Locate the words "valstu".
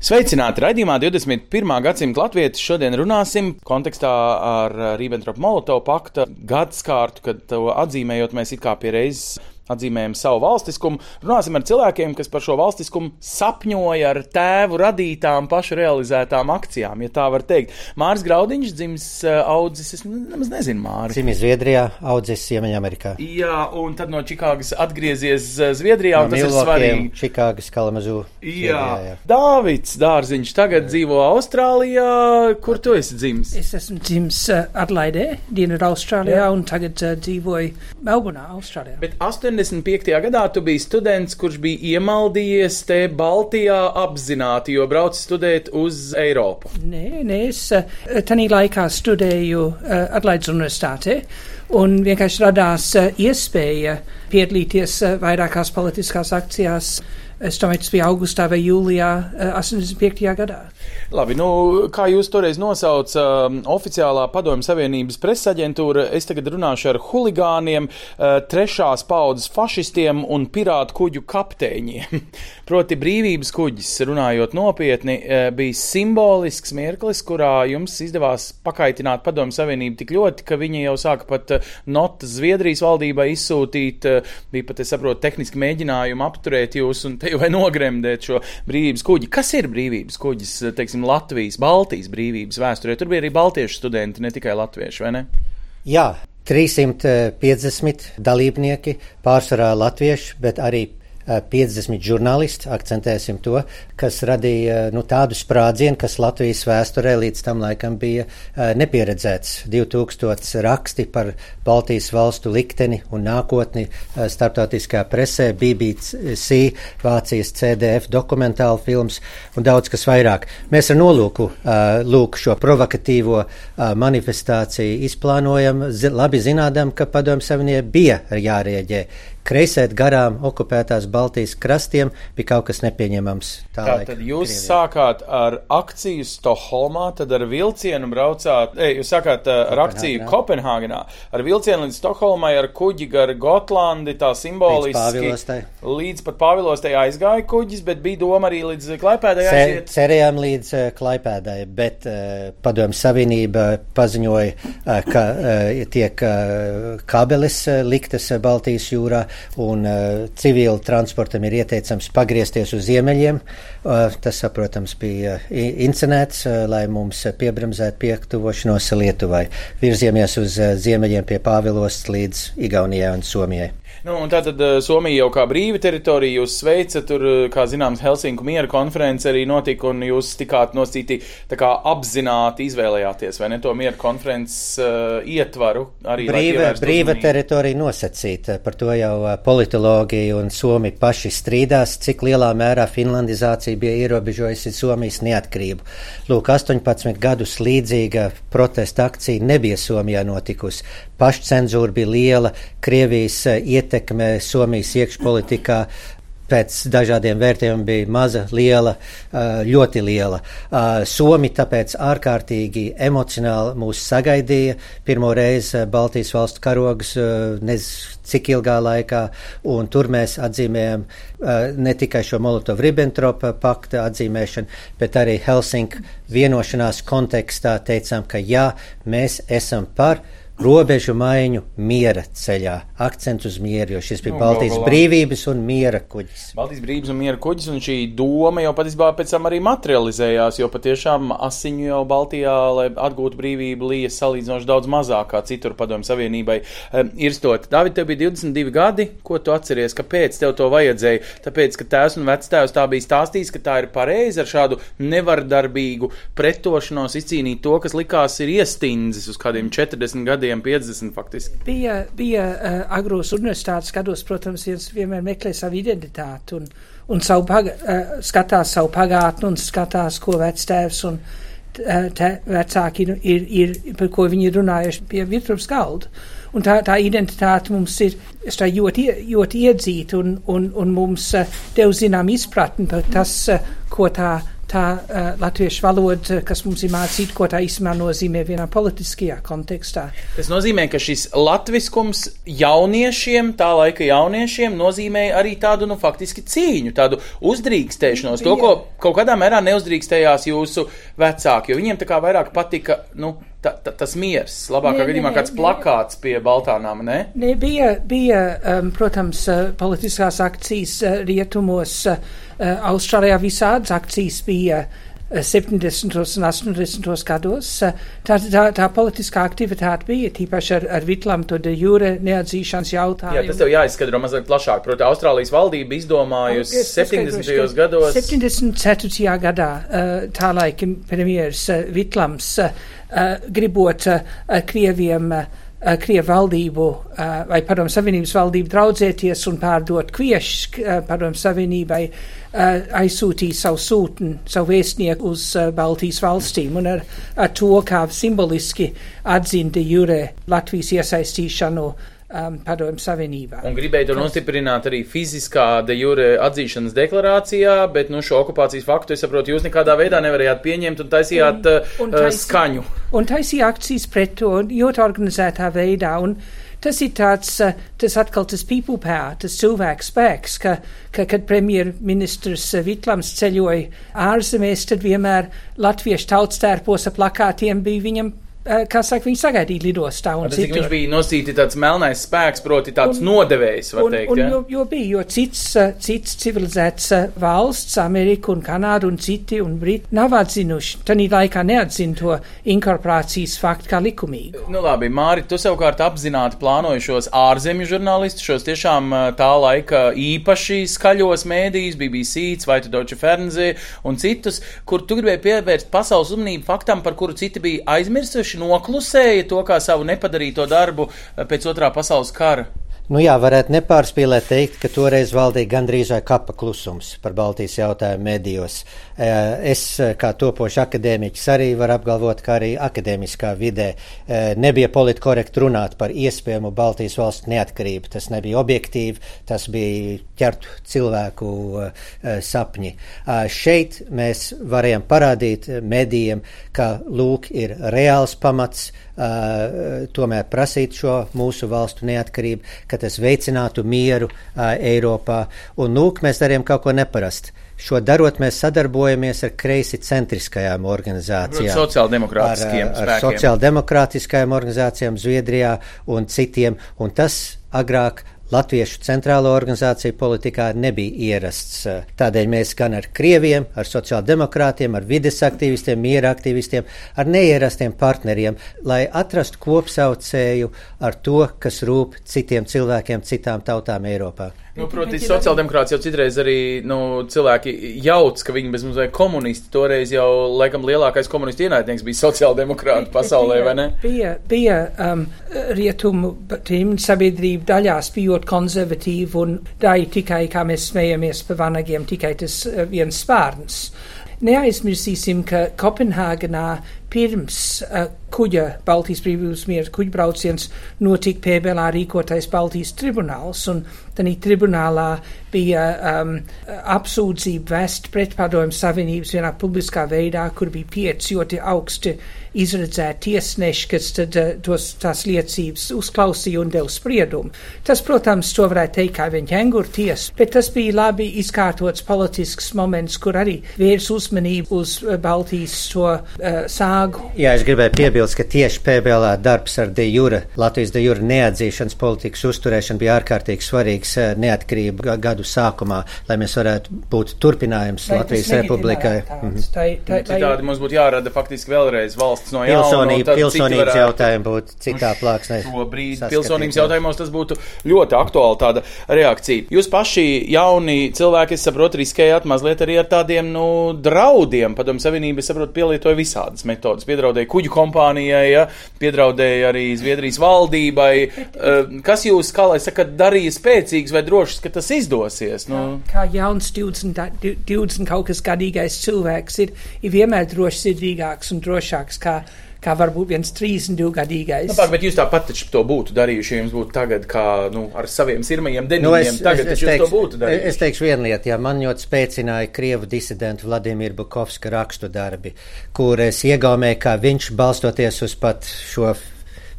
112.14-112.52, 216.34-216.64, 427.20-427.52, 441.68-442.08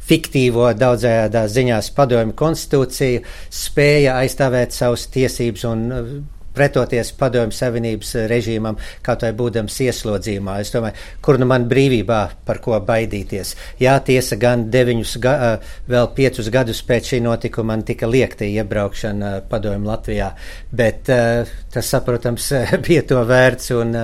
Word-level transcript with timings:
fiktīvo 0.02 0.68
daudzējādā 0.74 1.46
ziņās 1.50 1.90
padomju 1.96 2.36
konstitūciju, 2.38 3.24
spēja 3.62 4.18
aizstāvēt 4.22 4.74
savas 4.74 5.06
tiesības 5.14 5.66
un 5.70 5.84
pretoties 6.54 7.12
padomju 7.18 7.56
savienības 7.56 8.14
režīmam, 8.30 8.78
kaut 9.02 9.26
vai 9.26 9.32
būdams 9.36 9.80
ieslodzījumā. 9.88 10.60
Es 10.62 10.72
domāju, 10.74 10.98
kur 11.24 11.40
nu 11.42 11.48
man 11.50 11.66
brīvībā 11.70 12.20
par 12.46 12.62
ko 12.62 12.78
baidīties. 12.86 13.54
Jā, 13.82 13.98
tiesa 14.06 14.38
gan 14.40 14.68
deviņus, 14.70 15.16
ga, 15.22 15.36
vēl 15.90 16.12
piecus 16.16 16.50
gadus 16.52 16.82
pēc 16.86 17.14
šī 17.14 17.22
notikuma 17.26 17.72
man 17.72 17.84
tika 17.88 18.08
liekta 18.10 18.44
iebraukšana 18.48 19.36
padomju 19.50 19.88
Latvijā, 19.88 20.32
bet 20.72 21.06
tas, 21.06 21.86
saprotams, 21.88 22.50
bija 22.86 23.06
to 23.08 23.22
vērts. 23.28 23.72
Un, 23.78 23.96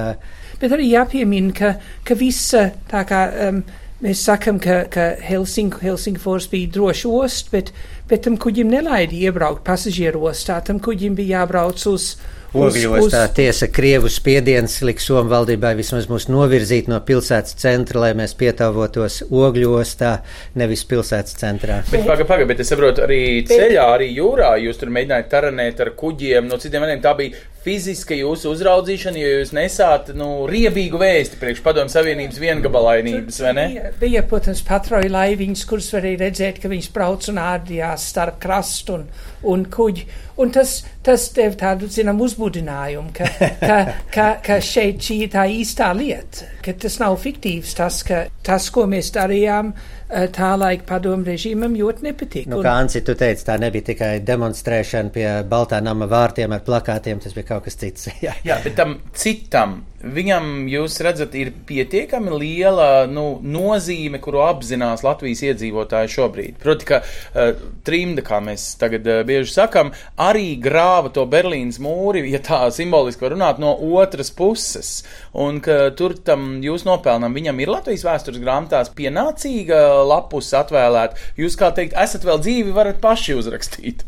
bet 0.61 0.73
arī 0.73 0.93
jāpiemina, 0.95 1.53
ka, 1.57 1.75
ka 2.07 2.17
viss 2.19 2.55
tā 2.89 3.05
kā. 3.09 3.27
Um, 3.49 3.63
Mēs 3.99 4.21
sakām, 4.23 4.61
ka, 4.63 4.85
ka 4.95 5.09
Helsink, 5.27 5.81
Helsingfors 5.83 6.45
bija 6.53 6.69
droši 6.71 7.09
osts, 7.11 7.49
bet, 7.51 7.73
bet 8.09 8.25
tam 8.27 8.39
kuģim 8.41 8.71
nelaida 8.73 9.17
iebraukt 9.17 9.65
pasažieru 9.67 10.29
ostā. 10.31 10.59
Tam 10.65 10.81
kuģim 10.83 11.17
bija 11.19 11.43
jābrauc 11.43 11.87
uz, 11.91 12.13
Ogļos 12.57 13.11
tā 13.13 13.27
tiesa 13.37 13.67
Krievu 13.69 14.09
spiediens 14.09 14.79
liks 14.87 15.05
Somu 15.09 15.29
valdībai 15.29 15.75
vismaz 15.77 16.07
mūs 16.09 16.31
novirzīt 16.33 16.89
no 16.89 16.97
pilsētas 17.05 17.59
centra, 17.61 18.01
lai 18.07 18.15
mēs 18.17 18.33
pietāvotos 18.41 19.21
ogļostā, 19.29 20.15
nevis 20.57 20.87
pilsētas 20.89 21.37
centrā. 21.43 21.83
Bet 21.93 22.09
paga, 22.09 22.25
paga, 22.29 22.49
bet 22.49 22.65
es 22.65 22.73
saprotu, 22.73 23.05
arī 23.05 23.21
ceļā, 23.49 23.85
arī 23.99 24.09
jūrā 24.17 24.55
jūs 24.65 24.81
tur 24.81 24.93
mēģinājāt 24.97 25.31
taranēt 25.35 25.85
ar 25.85 25.93
kuģiem, 26.01 26.49
no 26.49 26.57
citiem 26.63 26.87
vārdiem 26.87 27.05
tā 27.05 27.13
bija 27.19 27.45
fiziska 27.69 28.17
jūsu 28.17 28.53
uzraudzīšana, 28.55 29.21
jo 29.21 29.31
jūs 29.41 29.51
nesāt 29.57 30.13
nu, 30.17 30.29
riebīgu 30.49 31.01
vēsti 31.01 31.37
priekš 31.41 31.61
padomu 31.65 31.93
savienības 31.93 32.39
viengabalainības, 32.41 33.41
vai 33.45 33.53
ne? 33.59 33.65
Bija, 33.75 33.91
bija 34.01 34.23
protams, 34.31 34.63
patroja 34.65 35.11
laiviņas, 35.13 35.65
kuras 35.69 35.91
varēja 35.93 36.23
redzēt, 36.23 36.63
ka 36.63 36.71
viņas 36.73 36.89
brauc 36.95 37.29
un 37.33 37.41
ārdījās 37.43 37.98
starp 37.99 38.39
krastu 38.43 38.99
un, 38.99 39.07
un 39.43 39.67
kuģi. 39.71 40.07
Un 40.39 40.53
tas, 40.55 40.79
tas 41.03 41.25
tev 41.35 41.57
tādu, 41.59 41.89
zinām, 41.91 42.21
uzbudinājumu, 42.23 43.11
ka, 43.17 43.27
ka, 43.59 43.79
ka, 44.15 44.27
ka 44.45 44.59
šeit 44.63 45.03
šī 45.03 45.17
ir 45.25 45.33
tā 45.33 45.49
īstā 45.51 45.91
lieta, 45.99 46.47
ka 46.63 46.77
tas 46.85 47.01
nav 47.03 47.19
fiktīvs, 47.23 47.75
tas, 47.79 48.05
ka 48.07 48.21
tas, 48.47 48.69
ko 48.75 48.87
mēs 48.91 49.11
darījām, 49.17 49.73
eh, 49.75 50.29
tā 50.35 50.53
laika 50.61 50.87
padomu 50.93 51.27
režīmam 51.27 51.75
ļoti 51.75 52.07
nepatīk. 52.07 52.49
Nu, 52.53 52.63
kā 52.63 52.77
Anci, 52.79 53.03
tu 53.03 53.19
teici, 53.19 53.49
tā 53.49 53.59
nebija 53.59 53.91
tikai 53.91 54.13
demonstrēšana 54.23 55.15
pie 55.15 55.29
Baltā 55.51 55.83
nama 55.83 56.07
vārtiem 56.07 56.55
ar 56.55 56.63
plakātiem, 56.67 57.19
tas 57.25 57.35
bija 57.35 57.51
kaut 57.55 57.67
kas 57.67 57.81
cits. 57.83 58.13
jā. 58.27 58.39
jā, 58.47 58.63
bet 58.63 58.79
tam 58.79 59.01
citam 59.19 59.81
Viņam, 59.99 60.69
jūs 60.71 61.01
redzat, 61.03 61.33
ir 61.35 61.49
pietiekami 61.67 62.31
liela 62.39 63.09
nu, 63.11 63.41
nozīme, 63.43 64.21
kuru 64.23 64.45
apzinās 64.47 65.03
Latvijas 65.03 65.43
iedzīvotāji 65.49 66.13
šobrīd. 66.13 66.61
Proti, 66.63 66.87
ka 66.87 67.01
uh, 67.03 67.65
trimda, 67.83 68.23
kā 68.23 68.39
mēs 68.45 68.69
tagad 68.79 69.09
uh, 69.11 69.25
bieži 69.27 69.51
sakam, 69.57 69.91
arī 70.29 70.47
grāva 70.63 71.13
to 71.15 71.25
Berlīnas 71.31 71.81
mūri, 71.83 72.25
ja 72.33 72.41
tā 72.45 72.61
simboliski 72.75 73.25
var 73.27 73.35
runāt, 73.37 73.61
no 73.63 73.75
otras 73.99 74.31
puses. 74.35 75.03
Un 75.37 75.63
ka 75.65 75.91
tur 75.99 76.17
tam 76.25 76.59
jūs 76.65 76.87
nopelnam, 76.89 77.37
viņam 77.37 77.63
ir 77.65 77.73
Latvijas 77.73 78.07
vēstures 78.09 78.43
grāmatās 78.43 78.93
pienācīga 78.99 79.81
lapus 80.09 80.53
atvēlēt. 80.59 81.19
Jūs, 81.41 81.59
kā 81.59 81.73
teikt, 81.77 81.97
esat 81.99 82.27
vēl 82.29 82.43
dzīvi, 82.45 82.75
varat 82.77 83.03
paši 83.05 83.39
uzrakstīt. 83.39 84.07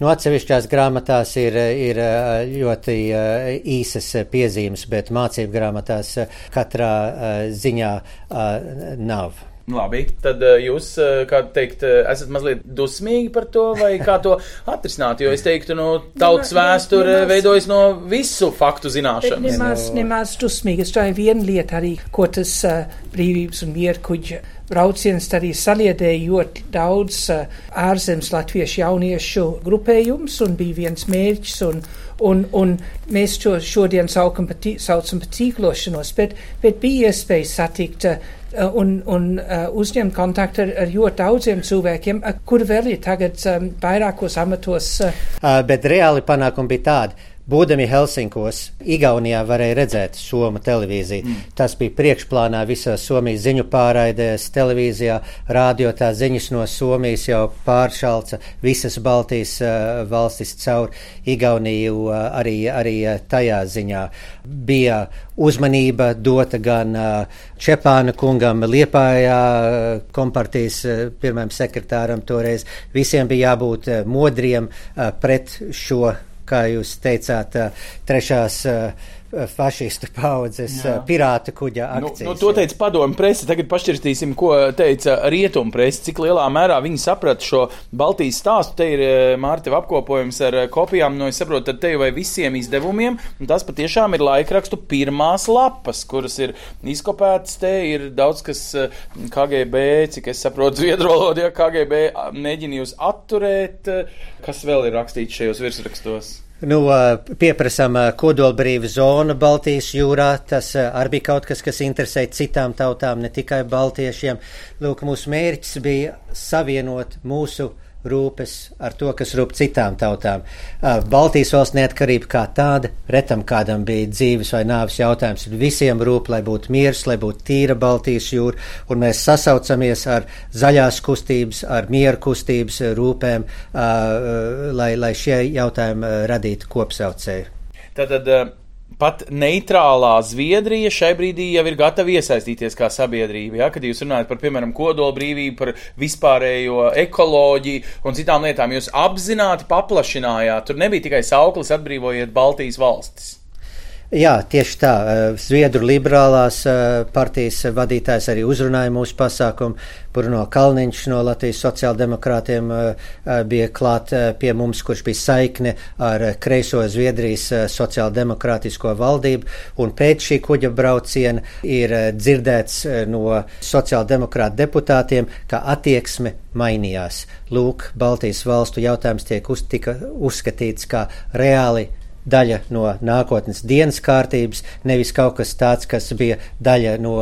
Nu, 0.00 0.08
atsevišķās 0.10 0.66
grāmatās 0.66 1.36
ir, 1.38 1.54
ir 1.78 2.00
ļoti 2.48 2.96
īsas 3.76 4.08
piezīmes, 4.32 4.88
bet 4.90 5.12
mācību 5.14 5.54
grāmatās 5.54 6.16
katrā 6.54 6.92
ziņā 7.54 7.94
nav. 8.98 9.38
Labi, 9.76 10.04
tad 10.22 10.42
jūs, 10.62 10.92
kā 11.30 11.42
teikt, 11.54 11.84
esat 11.84 12.30
mazliet 12.32 12.62
dusmīgi 12.64 13.30
par 13.34 13.48
to, 13.52 13.66
vai 13.78 13.94
kā 14.02 14.18
to 14.22 14.36
atrisināt, 14.70 15.22
jo 15.24 15.32
es 15.34 15.44
teiktu, 15.44 15.76
nu, 15.78 15.88
tautas 16.18 16.52
vēsture 16.56 17.22
veidojas 17.30 17.68
no 17.70 17.82
visu 18.08 18.50
faktu 18.56 18.92
zināšanas. 18.92 19.44
Nemaz, 19.44 19.86
nemaz 19.96 20.34
dusmīgi, 20.40 20.86
es 20.86 20.94
domāju, 20.94 21.18
viena 21.18 21.46
lieta 21.46 21.78
arī, 21.80 21.94
ko 22.14 22.28
tas 22.32 22.54
uh, 22.68 22.84
brīvības 23.14 23.64
un 23.66 23.74
mieru 23.76 24.04
kuģa 24.10 24.40
brauciens 24.72 25.26
arī 25.36 25.52
saliedēja 25.56 26.22
ļoti 26.22 26.66
daudz 26.72 27.18
uh, 27.32 27.58
ārzemes 27.88 28.32
latviešu 28.32 28.82
jauniešu 28.82 29.46
grupējums 29.66 30.38
un 30.46 30.56
bija 30.58 30.78
viens 30.84 31.08
mērķis. 31.10 31.58
Un, 31.68 31.84
un, 32.20 32.44
un 32.52 32.76
mēs 33.12 33.38
šo 33.42 33.56
šodien 33.62 34.08
saukam 34.12 34.46
pa 34.48 34.56
tī, 34.58 34.76
saucam 34.82 35.22
par 35.22 35.32
tīklošanos, 35.36 36.12
bet, 36.18 36.36
bet 36.62 36.80
bija 36.82 37.10
iespēja 37.10 37.48
satikt 37.48 38.06
uh, 38.10 38.30
un, 38.74 38.98
un 39.06 39.28
uh, 39.40 39.66
uzņemt 39.82 40.14
kontaktu 40.16 40.66
ar, 40.66 40.72
ar 40.84 40.92
ļoti 40.92 41.20
daudziem 41.22 41.64
cilvēkiem, 41.66 42.22
uh, 42.22 42.38
kur 42.44 42.66
vēl 42.68 42.92
ir 42.94 43.02
tagad 43.04 43.40
um, 43.50 43.70
vairākos 43.82 44.38
amatos. 44.42 44.94
Uh. 45.04 45.20
Uh, 45.40 45.60
bet 45.66 45.88
reāli 45.88 46.24
panākumi 46.26 46.74
bija 46.74 46.88
tādi 46.90 47.30
Būdami 47.42 47.88
Helsinkos, 47.90 48.68
Igaunijā 48.86 49.40
varēja 49.42 49.74
redzēt 49.74 50.14
Somu 50.14 50.60
televīziju. 50.62 51.24
Mm. 51.26 51.48
Tas 51.58 51.72
bija 51.80 51.90
priekšplānā 51.98 52.60
visās 52.68 53.02
Somijas 53.08 53.42
ziņu 53.42 53.64
pārraidēs, 53.72 54.44
televīzijā, 54.54 55.16
rādio 55.50 55.90
tā 55.98 56.12
ziņas 56.14 56.46
no 56.54 56.62
Somijas 56.70 57.26
jau 57.26 57.42
pāršalca 57.66 58.38
visas 58.62 59.00
Baltijas 59.02 59.56
uh, 59.58 60.04
valstis 60.06 60.54
caur 60.62 60.94
Igauniju 61.26 61.98
uh, 62.06 62.22
arī, 62.38 62.56
arī 62.70 62.96
uh, 63.10 63.18
tajā 63.26 63.58
ziņā. 63.74 64.06
Bija 64.46 65.02
uzmanība 65.34 66.12
dota 66.14 66.62
gan 66.62 66.94
Čepāna 67.58 68.14
kungam, 68.14 68.62
Liepājā 68.70 69.38
kompartijas 70.14 70.82
pirmajam 71.18 71.50
sekretāram 71.58 72.22
toreiz. 72.26 72.66
Visiem 72.94 73.30
bija 73.30 73.52
jābūt 73.52 73.88
modriem 74.06 74.68
pret 75.22 75.56
šo 75.74 76.12
kā 76.48 76.64
jūs 76.72 76.96
teicāt, 77.02 77.56
trešās 78.08 78.62
fašistu 79.32 80.10
paudzes 80.12 80.74
Jā. 80.84 80.98
pirāta 81.08 81.54
kuģa 81.56 81.88
akcijas. 81.96 82.26
Nu, 82.26 82.34
nu, 82.34 82.40
to 82.40 82.52
teica 82.56 82.76
padomu 82.78 83.16
presa, 83.16 83.46
tagad 83.48 83.68
pašķirstīsim, 83.70 84.34
ko 84.38 84.52
teica 84.76 85.16
rietumu 85.32 85.72
presa, 85.72 86.02
cik 86.08 86.20
lielā 86.20 86.44
mērā 86.52 86.76
viņi 86.84 87.00
saprata 87.00 87.46
šo 87.46 87.62
Baltijas 87.96 88.42
stāstu. 88.42 88.76
Te 88.82 88.88
ir 88.92 89.04
Mārta 89.40 89.72
apkopojums 89.78 90.40
ar 90.44 90.58
kopijām, 90.72 91.16
no 91.16 91.30
es 91.32 91.40
saprotu, 91.40 91.70
tad 91.70 91.80
te 91.80 91.94
jau 91.94 92.02
vai 92.02 92.10
visiem 92.14 92.56
izdevumiem, 92.60 93.16
un 93.40 93.50
tas 93.50 93.64
patiešām 93.68 94.18
ir 94.18 94.26
laikrakstu 94.26 94.80
pirmās 94.90 95.48
lapas, 95.48 96.04
kuras 96.08 96.36
ir 96.42 96.54
izkopētas, 96.84 97.56
te 97.62 97.72
ir 97.88 98.08
daudz, 98.16 98.44
kas 98.44 98.62
KGB, 99.32 99.86
cik 100.12 100.32
es 100.34 100.44
saprotu, 100.44 100.82
zviedrolodie 100.82 101.48
KGB 101.56 102.04
mēģina 102.36 102.82
jūs 102.82 102.96
atturēt, 103.00 103.92
kas 104.44 104.64
vēl 104.68 104.90
ir 104.90 104.98
rakstīts 105.00 105.40
šajos 105.40 105.64
virsrakstos. 105.64 106.32
Nu, 106.62 106.76
pieprasām 107.42 107.96
kodolbrīvu 108.14 108.86
zonu 108.86 109.34
Baltijas 109.34 109.88
jūrā. 109.96 110.28
Tas 110.46 110.68
arī 110.78 111.16
bija 111.16 111.26
kaut 111.32 111.48
kas, 111.48 111.62
kas 111.66 111.80
interesē 111.82 112.22
citām 112.30 112.76
tautām, 112.78 113.18
ne 113.24 113.32
tikai 113.34 113.64
baltiešiem. 113.66 114.38
Lūk, 114.84 115.02
mūsu 115.08 115.32
mērķis 115.34 115.80
bija 115.82 116.12
savienot 116.30 117.18
mūsu 117.26 117.72
rūpes 118.08 118.52
ar 118.82 118.94
to, 118.98 119.12
kas 119.18 119.34
rūp 119.38 119.52
citām 119.56 119.96
tautām. 120.00 120.42
Baltijas 120.82 121.52
valsts 121.54 121.76
neatkarība 121.78 122.30
kā 122.30 122.44
tāda, 122.56 122.90
retam 123.12 123.44
kādam 123.46 123.84
bija 123.88 124.10
dzīves 124.10 124.52
vai 124.56 124.62
nāves 124.68 124.98
jautājums. 125.00 125.46
Visiem 125.48 126.02
rūp, 126.02 126.30
lai 126.32 126.42
būtu 126.46 126.72
miers, 126.74 127.04
lai 127.06 127.18
būtu 127.22 127.46
tīra 127.50 127.76
Baltijas 127.78 128.30
jūra, 128.32 128.58
un 128.90 129.02
mēs 129.04 129.22
sasaucamies 129.26 130.06
ar 130.10 130.26
zaļās 130.54 131.02
kustības, 131.04 131.64
ar 131.68 131.90
mieru 131.92 132.22
kustības 132.28 132.80
rūpēm, 132.98 133.46
lai, 134.78 134.90
lai 134.98 135.12
šie 135.18 135.42
jautājumi 135.52 136.16
radītu 136.30 136.70
kopsaucēju. 136.72 137.46
Tātad, 137.92 138.28
pat 139.02 139.26
neitrālā 139.34 140.14
Zviedrija 140.26 140.92
šai 140.94 141.12
brīdī 141.18 141.48
jau 141.56 141.66
ir 141.66 141.78
gatava 141.80 142.14
iesaistīties 142.14 142.78
kā 142.78 142.90
sabiedrība. 142.92 143.64
Ja? 143.64 143.70
Kad 143.74 143.86
jūs 143.86 144.04
runājat 144.04 144.30
par, 144.30 144.38
piemēram, 144.42 144.74
kodolbrīvību, 144.76 145.58
par 145.58 145.74
vispārējo 146.00 146.92
ekoloģiju 147.04 147.84
un 148.06 148.18
citām 148.18 148.46
lietām, 148.46 148.74
jūs 148.78 148.92
apzināti 148.94 149.66
paplašinājāt. 149.70 150.70
Tur 150.70 150.82
nebija 150.82 151.08
tikai 151.08 151.24
sauklis 151.26 151.74
atbrīvojiet 151.74 152.34
Baltijas 152.34 152.78
valstis. 152.82 153.41
Jā, 154.12 154.34
tieši 154.44 154.74
tā. 154.76 154.90
Zviedru 155.40 155.86
liberālās 155.88 156.58
partijas 157.14 157.62
vadītājs 157.72 158.26
arī 158.28 158.42
uzrunāja 158.44 158.90
mūsu 158.92 159.14
pasākumu. 159.16 159.78
Bruno 160.12 160.42
Kalniņš 160.52 160.98
no 161.08 161.22
Latvijas 161.24 161.62
sociāldemokrātiem 161.64 162.68
bija 163.48 163.70
klāt 163.72 164.12
pie 164.36 164.52
mums, 164.52 164.82
kurš 164.84 165.00
bija 165.06 165.16
saikne 165.16 165.72
ar 165.96 166.26
kreiso 166.44 166.82
Zviedrijas 166.92 167.46
sociāldemokrātisko 167.72 168.92
valdību. 169.00 169.48
Un 169.80 169.96
pēc 169.96 170.28
šī 170.28 170.40
kuģa 170.44 170.72
brauciena 170.76 171.46
ir 171.64 171.96
dzirdēts 172.12 173.08
no 173.08 173.40
sociāldemokrāta 173.64 174.60
deputātiem, 174.60 175.32
ka 175.48 175.62
attieksme 175.72 176.34
mainījās. 176.52 177.24
Lūk, 177.48 177.88
Baltijas 177.96 178.44
valstu 178.44 178.84
jautājums 178.84 179.24
tiek 179.24 179.48
uz, 179.48 179.64
uzskatīts 179.64 180.92
kā 180.92 181.06
reāli 181.32 181.88
daļa 182.26 182.60
no 182.70 182.86
nākotnes 183.02 183.62
dienas 183.66 184.00
kārtības, 184.04 184.62
nevis 184.84 185.12
kaut 185.16 185.38
kas 185.40 185.54
tāds, 185.58 185.88
kas 185.90 186.12
bija 186.18 186.38
daļa 186.62 186.98
no 187.02 187.16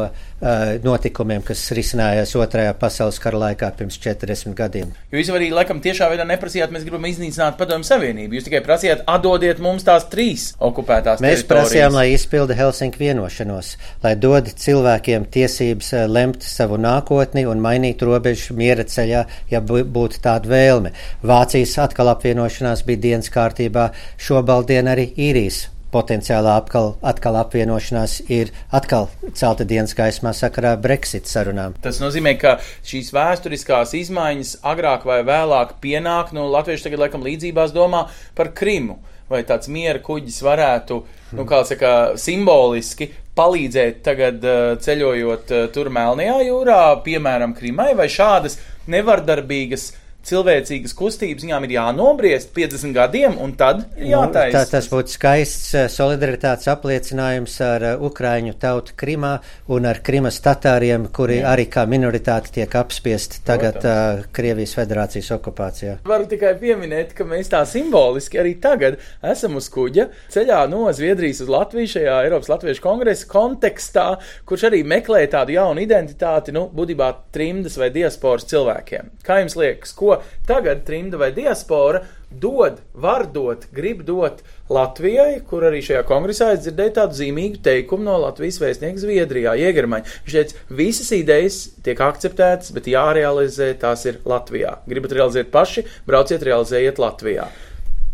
notikumiem, 0.84 1.42
kas 1.44 1.66
risinājās 1.76 2.32
otrajā 2.38 2.72
pasaules 2.80 3.18
kara 3.20 3.40
laikā 3.44 3.70
pirms 3.76 3.98
40 4.00 4.56
gadiem. 4.56 4.92
Jo 5.12 5.20
jūs 5.20 5.30
arī 5.36 5.50
laikam 5.52 5.82
tiešā 5.84 6.08
veidā 6.12 6.24
neprasījāt, 6.28 6.72
mēs 6.72 6.86
gribam 6.86 7.04
iznīcināt 7.10 7.58
padomu 7.60 7.84
savienību. 7.86 8.38
Jūs 8.38 8.46
tikai 8.48 8.62
prasījāt, 8.64 9.04
atdodiet 9.10 9.60
mums 9.62 9.84
tās 9.86 10.06
trīs 10.12 10.50
okupētās 10.60 11.20
mēs 11.24 11.44
prasījām, 11.48 11.96
lai 11.98 12.06
izpilda 12.14 12.56
Helsinku 12.56 13.02
vienošanos, 13.02 13.74
lai 14.04 14.14
dod 14.20 14.48
cilvēkiem 14.64 15.26
tiesības 15.32 15.92
lemt 16.10 16.46
savu 16.46 16.80
nākotni 16.80 17.44
un 17.50 17.60
mainīt 17.62 18.04
robežu 18.06 18.56
miera 18.56 18.86
ceļā, 18.88 19.26
ja 19.52 19.60
būtu 19.64 20.22
tāda 20.24 20.50
vēlme. 20.50 20.94
Vācijas 21.26 21.76
atkal 21.84 22.14
apvienošanās 22.14 22.86
bija 22.88 23.04
dienas 23.10 23.28
kārtībā 23.32 23.90
šobaldien 24.20 24.88
arī 24.90 25.10
īrijas 25.16 25.66
potenciālā 25.92 26.56
atkal, 26.60 26.94
atkal 27.06 27.38
apvienošanās 27.40 28.20
ir 28.30 28.52
atkal 28.74 29.08
celta 29.34 29.66
dienas 29.68 29.94
gaismā 29.98 30.32
sakarā 30.36 30.76
Brexit 30.80 31.30
sarunām. 31.30 31.76
Tas 31.82 32.00
nozīmē, 32.02 32.36
ka 32.40 32.56
šīs 32.86 33.12
vēsturiskās 33.16 33.94
izmaiņas 34.00 34.56
agrāk 34.72 35.06
vai 35.08 35.20
vēlāk 35.26 35.78
pienāk, 35.82 36.34
nu, 36.36 36.48
latvieši 36.52 36.88
tagad 36.88 37.06
laikam 37.06 37.26
līdzībās 37.26 37.74
domā 37.76 38.06
par 38.38 38.54
Krimu. 38.56 39.00
Vai 39.30 39.44
tāds 39.46 39.70
miera 39.70 40.00
kuģis 40.02 40.40
varētu, 40.42 40.96
nu, 41.38 41.44
kā 41.46 41.60
saka, 41.62 41.90
simboliski 42.18 43.06
palīdzēt 43.38 44.00
tagad 44.02 44.42
ceļojot 44.82 45.52
tur 45.70 45.90
Melnajā 45.94 46.40
jūrā, 46.48 46.80
piemēram, 47.04 47.54
Krimai, 47.54 47.92
vai 47.98 48.08
šādas 48.10 48.58
nevardarbīgas 48.90 49.92
cilvēcīgas 50.26 50.94
kustības, 50.96 51.44
viņām 51.46 51.66
ir 51.66 51.74
jānobriest 51.78 52.52
50 52.56 52.94
gadiem, 52.96 53.36
un 53.40 53.54
tad 53.58 53.82
jātaisa. 53.96 54.52
Nu, 54.52 54.54
tā, 54.54 54.64
tas 54.74 54.88
būtu 54.92 55.14
skaists 55.14 55.74
eh, 55.78 55.86
solidaritātes 55.92 56.68
apliecinājums 56.70 57.56
ar 57.64 57.86
uh, 57.92 58.04
Ukraiņu 58.10 58.56
tautu 58.60 58.94
Krimā 59.00 59.32
un 59.72 59.88
ar 59.88 60.02
Krimas 60.04 60.40
tatāriem, 60.44 61.08
kuri 61.14 61.40
Jā. 61.40 61.54
arī 61.54 61.66
kā 61.72 61.86
minoritāte 61.88 62.52
tiek 62.54 62.76
apspiesti 62.80 63.40
tagad 63.46 63.80
uh, 63.84 64.24
Krievijas 64.36 64.74
federācijas 64.78 65.32
okupācijā. 65.38 65.96
Varu 66.08 66.28
tikai 66.30 66.52
pieminēt, 66.60 67.14
ka 67.16 67.26
mēs 67.28 67.50
tā 67.52 67.62
simboliski 67.68 68.40
arī 68.42 68.54
tagad 68.60 69.00
esam 69.32 69.56
uz 69.60 69.70
kuģa 69.72 70.10
ceļā 70.32 70.60
no 70.70 70.84
Zviedrijas 70.96 71.42
uz 71.46 71.52
Latviju 71.52 71.94
šajā 71.96 72.18
Eiropas 72.26 72.52
Latviešu 72.52 72.84
kongresa 72.84 73.28
kontekstā, 73.30 74.06
kurš 74.48 74.68
arī 74.70 74.82
meklē 74.86 75.24
tādu 75.32 75.56
jaunu 75.56 75.82
identitāti, 75.84 76.54
nu, 76.54 76.66
būtībā 76.76 77.10
trimdas 77.34 77.78
vai 77.80 77.90
diasporas 77.94 78.46
cilvēkiem. 78.50 79.14
Kā 79.26 79.40
jums 79.42 79.56
liekas, 79.58 79.94
ko 79.96 80.09
ko 80.10 80.20
tagad 80.50 80.82
trimda 80.88 81.20
vai 81.20 81.30
diaspora 81.36 82.02
dod, 82.30 82.78
var 82.94 83.26
dot, 83.32 83.66
grib 83.74 84.02
dot 84.06 84.42
Latvijai, 84.70 85.40
kur 85.50 85.64
arī 85.66 85.80
šajā 85.82 86.04
kongresā 86.06 86.52
es 86.54 86.62
dzirdēju 86.62 86.94
tādu 87.00 87.18
zīmīgu 87.18 87.58
teikumu 87.64 88.06
no 88.06 88.18
Latvijas 88.22 88.60
vēstnieka 88.62 89.02
Zviedrijā, 89.02 89.56
Iegermaņa. 89.58 90.14
Viņš 90.26 90.36
teica, 90.36 90.62
visas 90.78 91.10
idejas 91.16 91.58
tiek 91.82 92.00
akceptētas, 92.06 92.70
bet 92.76 92.90
jārealizē 92.90 93.72
tās 93.82 94.06
ir 94.06 94.20
Latvijā. 94.30 94.78
Gribat 94.90 95.16
realizēt 95.18 95.50
paši, 95.50 95.86
brauciet, 96.06 96.46
realizējiet 96.46 97.02
Latvijā. 97.02 97.50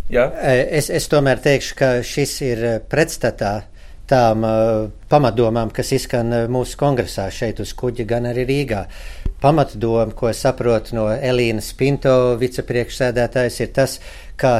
Ja? 0.08 0.30
Es, 0.40 0.88
es 0.88 1.10
tomēr 1.12 1.42
teikšu, 1.44 1.76
ka 1.76 1.94
šis 2.06 2.36
ir 2.46 2.66
pretstatā 2.88 3.54
tām 4.08 4.44
uh, 4.46 4.86
pamatdomām, 5.10 5.72
kas 5.74 5.92
izskan 5.92 6.30
mūsu 6.52 6.78
kongresā 6.80 7.26
šeit 7.34 7.60
uz 7.60 7.74
kuģa, 7.76 8.06
gan 8.08 8.30
arī 8.30 8.46
Rīgā 8.48 8.86
pamatdoma, 9.42 10.14
ko 10.16 10.30
es 10.30 10.40
saprotu 10.44 10.96
no 10.96 11.06
Elīnas 11.12 11.72
Pinto 11.76 12.36
vicepriekšsēdētājas, 12.40 13.60
ir 13.64 13.72
tas, 13.76 13.98
ka 14.36 14.58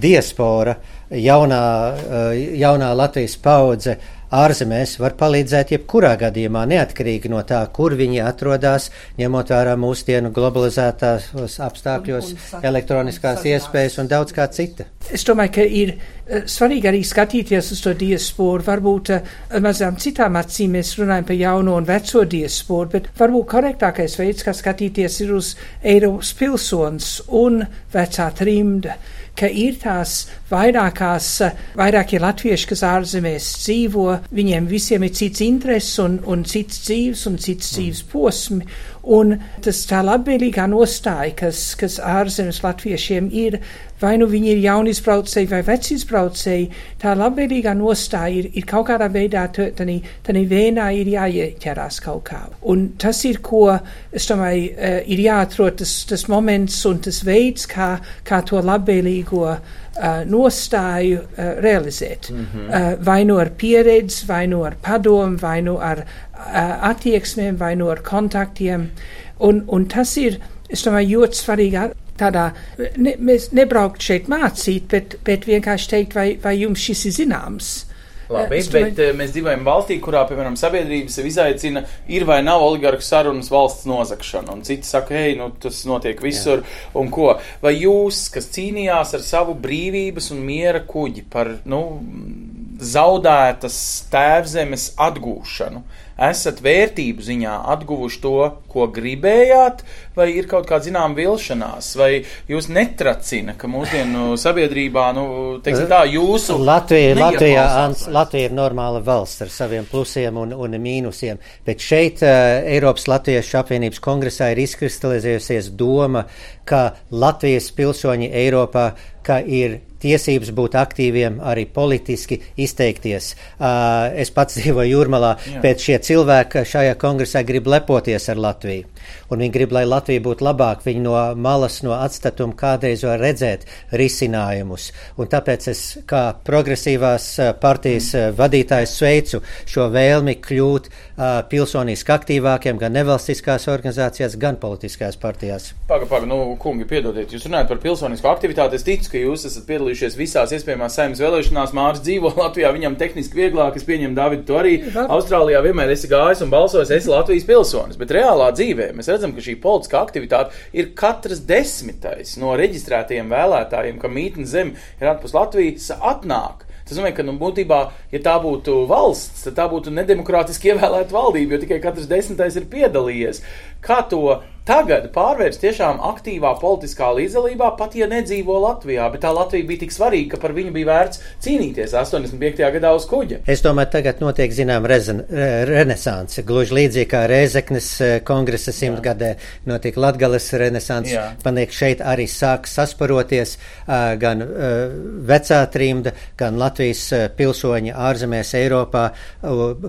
diaspora, 0.00 0.76
jaunā, 1.10 1.62
eh, 1.92 2.58
jaunā 2.62 2.92
Latvijas 2.96 3.36
paudze 3.36 3.98
ārzemēs 4.32 4.96
var 5.00 5.14
palīdzēt 5.20 5.74
jebkurā 5.74 6.14
gadījumā, 6.20 6.64
neatkarīgi 6.70 7.30
no 7.32 7.42
tā, 7.48 7.60
kur 7.74 7.94
viņi 7.98 8.22
atrodas, 8.24 8.88
ņemot 9.20 9.52
vērā 9.52 9.76
mūsdienu 9.80 10.32
globalizētās 10.34 11.58
apstākļos, 11.66 12.32
un, 12.32 12.42
un 12.58 12.66
elektroniskās 12.72 13.44
iespējas 13.52 14.00
un 14.02 14.10
daudz 14.10 14.34
kā 14.36 14.48
cita. 14.52 14.88
Es 15.12 15.26
domāju, 15.28 15.54
ka 15.58 15.66
ir 15.66 15.94
uh, 15.94 16.44
svarīgi 16.48 16.88
arī 16.88 17.02
skatīties 17.06 17.72
uz 17.74 17.82
to 17.84 17.94
diasporu. 17.98 18.64
Varbūt 18.66 19.12
uh, 19.16 19.32
mazām 19.62 19.98
citām 20.00 20.38
acīm 20.40 20.78
mēs 20.78 20.94
runājam 21.00 21.28
par 21.28 21.40
jauno 21.40 21.76
un 21.80 21.88
veco 21.88 22.24
diasporu, 22.24 22.92
bet 22.96 23.10
varbūt 23.18 23.50
korektākais 23.52 24.16
veids, 24.20 24.46
kā 24.46 24.56
skatīties, 24.56 25.20
ir 25.26 25.34
uz 25.36 25.54
Eiropas 25.82 26.32
pilsons 26.38 27.18
un 27.42 27.60
vecā 27.92 28.30
trimda 28.38 28.96
ka 29.38 29.48
ir 29.48 29.78
tās 29.80 30.26
vairākās, 30.50 31.28
vairākie 31.78 32.20
latvieši, 32.22 32.68
kas 32.72 32.84
ārzemēs 32.86 33.48
dzīvo, 33.62 34.06
viņiem 34.34 34.68
visiem 34.70 35.06
ir 35.06 35.14
cits 35.16 35.44
intereses 35.44 35.98
un, 36.02 36.18
un 36.28 36.44
cits 36.48 36.82
dzīves 36.86 37.24
un 37.30 37.38
cits 37.42 37.72
dzīves 37.76 38.02
posmi, 38.12 38.66
Un 39.02 39.34
tas 39.62 39.80
tā 39.90 39.98
labvēlīgā 40.06 40.68
nostāja, 40.70 41.32
kas, 41.34 41.72
kas 41.78 41.96
ārzemes 41.98 42.60
latviešiem 42.62 43.32
ir, 43.34 43.56
vai 44.02 44.12
nu 44.18 44.28
viņi 44.30 44.52
ir 44.52 44.60
jauni 44.62 44.92
izbraucēji 44.94 45.50
vai 45.50 45.60
veci 45.66 45.96
izbraucēji, 45.96 46.68
tā 47.02 47.16
labvēlīgā 47.18 47.74
nostāja 47.78 48.38
ir, 48.38 48.50
ir 48.54 48.66
kaut 48.68 48.86
kādā 48.92 49.08
veidā, 49.10 49.48
tādā 49.50 50.44
vēnā 50.52 50.88
ir 51.00 51.10
jāieķerās 51.16 51.98
kaut 52.04 52.24
kā. 52.30 52.40
Un 52.70 52.92
tas 53.02 53.24
ir, 53.26 53.42
ko, 53.42 53.64
es 54.14 54.30
domāju, 54.30 54.70
uh, 54.70 54.98
ir 55.02 55.26
jāatrod 55.26 55.80
tas, 55.82 55.96
tas 56.06 56.28
moments 56.30 56.78
un 56.86 57.02
tas 57.02 57.22
veids, 57.26 57.66
kā, 57.66 57.96
kā 58.26 58.42
to 58.46 58.62
labvēlīgo 58.62 59.46
nostāju 60.24 61.20
uh, 61.20 61.58
realizēt. 61.60 62.30
Mm 62.30 62.46
-hmm. 62.54 62.68
uh, 62.68 63.04
vai 63.04 63.24
nu 63.24 63.38
ar 63.38 63.50
pieredzi, 63.56 64.26
vai 64.26 64.46
nu 64.46 64.62
ar 64.64 64.76
padomu, 64.80 65.36
vai 65.36 65.62
nu 65.62 65.78
ar 65.78 65.98
uh, 65.98 66.88
attieksmēm, 66.90 67.56
vai 67.56 67.74
nu 67.76 67.90
ar 67.90 68.00
kontaktiem. 68.02 68.90
Un, 69.38 69.62
un 69.66 69.86
tas 69.86 70.16
ir, 70.16 70.38
es 70.68 70.84
domāju, 70.86 71.18
ļoti 71.18 71.36
svarīgi 71.36 71.90
tādā, 72.18 72.50
ne, 72.96 73.14
mēs 73.18 73.52
nebraukt 73.52 74.02
šeit 74.02 74.28
mācīt, 74.28 74.82
bet, 74.88 75.16
bet 75.24 75.46
vienkārši 75.46 75.88
teikt, 75.88 76.14
vai, 76.14 76.38
vai 76.42 76.58
jums 76.60 76.80
šis 76.80 77.04
ir 77.04 77.12
zināms. 77.12 77.86
Labi, 78.32 78.58
es 78.58 78.70
bet 78.72 78.94
domāju... 78.96 79.16
mēs 79.18 79.34
dzīvojam 79.34 79.66
valstī, 79.66 79.98
kurā, 80.02 80.24
piemēram, 80.28 80.56
sabiedrība 80.60 81.12
sev 81.12 81.28
izaicina, 81.30 81.84
ir 82.12 82.26
vai 82.28 82.40
nav 82.44 82.64
oligarhu 82.64 83.04
sarunas 83.04 83.50
valsts 83.52 83.88
nozakšana, 83.90 84.56
un 84.56 84.64
citi 84.66 84.88
saka, 84.88 85.16
hei, 85.18 85.36
nu 85.38 85.50
tas 85.62 85.82
notiek 85.88 86.22
visur, 86.24 86.64
Jā. 86.64 86.92
un 87.02 87.12
ko. 87.12 87.34
Vai 87.64 87.76
jūs, 87.76 88.24
kas 88.34 88.50
cīnījās 88.54 89.16
ar 89.18 89.26
savu 89.26 89.56
brīvības 89.62 90.32
un 90.34 90.42
miera 90.46 90.82
kuģi 90.88 91.26
par, 91.32 91.56
nu, 91.68 91.82
zaudētas 92.82 93.76
tēvzemes 94.12 94.92
atgūšanu, 95.00 95.82
esat 96.28 96.60
vērtību 96.64 97.24
ziņā 97.24 97.54
atguvuši 97.72 98.20
to, 98.22 98.36
ko 98.72 98.86
gribējāt, 98.94 99.82
vai 100.16 100.28
ir 100.36 100.48
kaut 100.50 100.68
kāda 100.68 100.86
zināma 100.88 101.16
vilšanās, 101.16 101.92
vai 101.98 102.10
jūs 102.50 102.68
netracina, 102.72 103.56
ka 103.58 103.70
mūsdienu 103.70 104.36
sabiedrībā, 104.40 105.06
nu, 105.16 105.26
teiksim 105.64 105.88
tā, 105.90 106.02
jūsu. 106.12 106.58
Latvija, 106.62 107.14
Latvijā, 107.18 107.66
Ans, 107.84 108.06
Latvija 108.12 108.50
ir 108.50 108.56
normāla 108.56 109.02
valsts 109.04 109.46
ar 109.46 109.52
saviem 109.52 109.86
plusiem 109.88 110.40
un, 110.42 110.56
un 110.56 110.78
mīnusiem, 110.82 111.40
bet 111.66 111.84
šeit 111.84 112.24
uh, 112.26 112.62
Eiropas 112.72 113.08
Latviešu 113.10 113.60
apvienības 113.62 114.02
kongresā 114.02 114.52
ir 114.52 114.62
izkristalizējusies 114.66 115.72
doma, 115.78 116.26
ka 116.68 116.92
Latvijas 117.10 117.70
pilsoņi 117.76 118.30
Eiropā, 118.42 118.92
ka 119.26 119.40
ir 119.42 119.80
tiesības 120.02 120.52
būt 120.56 120.76
aktīviem, 120.80 121.40
arī 121.46 121.66
politiski 121.70 122.40
izteikties. 122.60 123.32
Es 124.22 124.32
pats 124.34 124.56
dzīvoju 124.60 124.96
Jūrmalā, 124.96 125.34
Jā. 125.46 125.62
pēc 125.64 125.86
šie 125.88 125.98
cilvēki 126.08 126.66
šajā 126.68 126.96
kongresā 127.00 127.44
grib 127.46 127.70
lepoties 127.70 128.28
ar 128.32 128.40
Latviju. 128.42 128.88
Un 129.32 129.40
viņi 129.42 129.54
grib, 129.54 129.72
lai 129.74 129.84
Latvija 129.88 130.22
būtu 130.22 130.44
labāka. 130.46 130.84
Viņi 130.86 131.02
no 131.02 131.16
malas, 131.40 131.80
no 131.86 131.94
atstatuma 131.96 132.54
kādreiz 132.58 133.02
var 133.06 133.20
redzēt 133.22 133.64
risinājumus. 133.96 134.90
Un 135.18 135.30
tāpēc 135.32 135.68
es 135.72 135.82
kā 136.08 136.22
progresīvās 136.46 137.28
partijas 137.62 138.12
vadītājs 138.38 138.96
sveicu 138.98 139.42
šo 139.68 139.88
vēlmi 139.92 140.36
kļūt 140.44 140.88
uh, 140.90 141.40
pilsoniski 141.48 142.14
aktīvākiem 142.14 142.78
gan 142.80 142.94
nevalstiskās 142.96 143.68
organizācijās, 143.72 144.36
gan 144.40 144.58
politiskās 144.62 145.18
partijās. 145.20 145.72
Paga, 145.88 146.06
paga, 146.10 146.28
nu, 146.28 146.40
kungi, 146.60 146.86
piedodiet, 146.88 147.32
jūs 147.32 147.46
runājat 147.48 147.72
par 147.72 147.82
pilsonisko 147.82 148.30
aktivitāti. 148.32 148.78
Es 148.78 148.86
ticu, 148.86 149.10
ka 149.14 149.22
jūs 149.22 149.46
esat 149.48 149.66
piedalījušies 149.68 149.91
piedalījušies 149.92 150.16
visās 150.16 150.52
iespējamās 150.56 150.96
saimnes 150.96 151.20
vēlēšanās. 151.20 151.74
Māris 151.76 152.02
dzīvo 152.04 152.32
Latvijā, 152.40 152.72
viņam 152.72 152.96
tehniski 153.00 153.36
vieglāk, 153.36 153.76
es 153.76 153.84
pieņemu 153.84 154.16
Davidu 154.16 154.46
to 154.48 154.58
arī. 154.58 154.74
Austrālijā 155.04 155.60
vienmēr 155.64 155.92
esi 155.92 156.08
gājis 156.10 156.42
un 156.44 156.52
balsojis, 156.52 156.92
esi 156.96 157.12
Latvijas 157.12 157.46
pilsonis, 157.48 158.00
bet 158.00 158.14
reālā 158.16 158.50
dzīvē 158.56 158.92
mēs 158.96 159.10
redzam, 159.12 159.36
ka 159.36 159.44
šī 159.44 159.58
politiskā 159.62 160.00
aktivitāte 160.02 160.56
ir 160.72 160.92
katrs 160.96 161.44
desmitais 161.48 162.36
no 162.40 162.56
reģistrētajiem 162.58 163.32
vēlētājiem, 163.32 164.00
ka 164.00 164.12
mītne 164.12 164.48
zem 164.48 164.76
ir 165.00 165.12
atpus 165.12 165.36
Latvijas 165.36 165.92
atnāk. 166.00 166.68
Tas 166.82 166.98
nozīmē, 166.98 167.12
ka 167.14 167.24
nu, 167.24 167.36
būtībā, 167.38 167.78
ja 168.10 168.20
tā 168.24 168.34
būtu 168.42 168.82
valsts, 168.90 169.44
tad 169.46 169.54
tā 169.56 169.68
būtu 169.70 169.92
nedemokrātiski 169.94 170.72
ievēlēta 170.72 171.14
valdība, 171.14 171.54
jo 171.54 171.62
tikai 171.62 171.78
katrs 171.84 172.08
desmitais 172.10 172.58
ir 172.58 172.66
piedalījies. 172.72 173.38
Kā 173.82 173.98
to 174.06 174.38
tagad 174.62 175.08
pārvērst 175.10 175.58
tiešām 175.64 175.98
aktīvā 176.06 176.52
politiskā 176.60 177.08
līdzdalībā, 177.16 177.72
pat 177.78 177.96
ja 177.98 178.06
nedzīvo 178.06 178.60
Latvijā, 178.62 179.08
bet 179.10 179.24
tā 179.24 179.32
Latvija 179.34 179.66
bija 179.66 179.82
tik 179.82 179.94
svarīga, 179.94 180.36
ka 180.36 180.38
par 180.44 180.54
viņu 180.54 180.70
bija 180.76 180.86
vērts 180.86 181.22
cīnīties 181.42 181.96
85. 181.98 182.62
gadā 182.76 182.92
uz 182.94 183.06
kuģa. 183.10 183.40
Es 183.50 183.64
domāju, 183.64 183.90
tagad 183.96 184.22
notiek 184.22 184.54
zinām 184.54 184.86
rezen, 184.86 185.24
re, 185.26 185.48
renesanse, 185.66 186.44
gluži 186.46 186.78
līdzīgi 186.78 187.10
kā 187.10 187.24
Rēzeknes 187.30 187.90
eh, 188.06 188.14
kongresa 188.26 188.74
simtgadē 188.76 189.32
notika 189.66 190.04
Latgales 190.06 190.46
renesanse, 190.62 191.26
paniek 191.42 191.74
šeit 191.74 192.06
arī 192.06 192.28
sāk 192.30 192.70
sasparoties 192.70 193.56
uh, 193.58 194.14
gan 194.22 194.46
uh, 194.46 194.94
vecā 195.26 195.64
trimda, 195.74 196.14
gan 196.38 196.62
Latvijas 196.62 197.08
pilsoņi 197.34 197.98
ārzemēs 197.98 198.54
Eiropā 198.62 199.08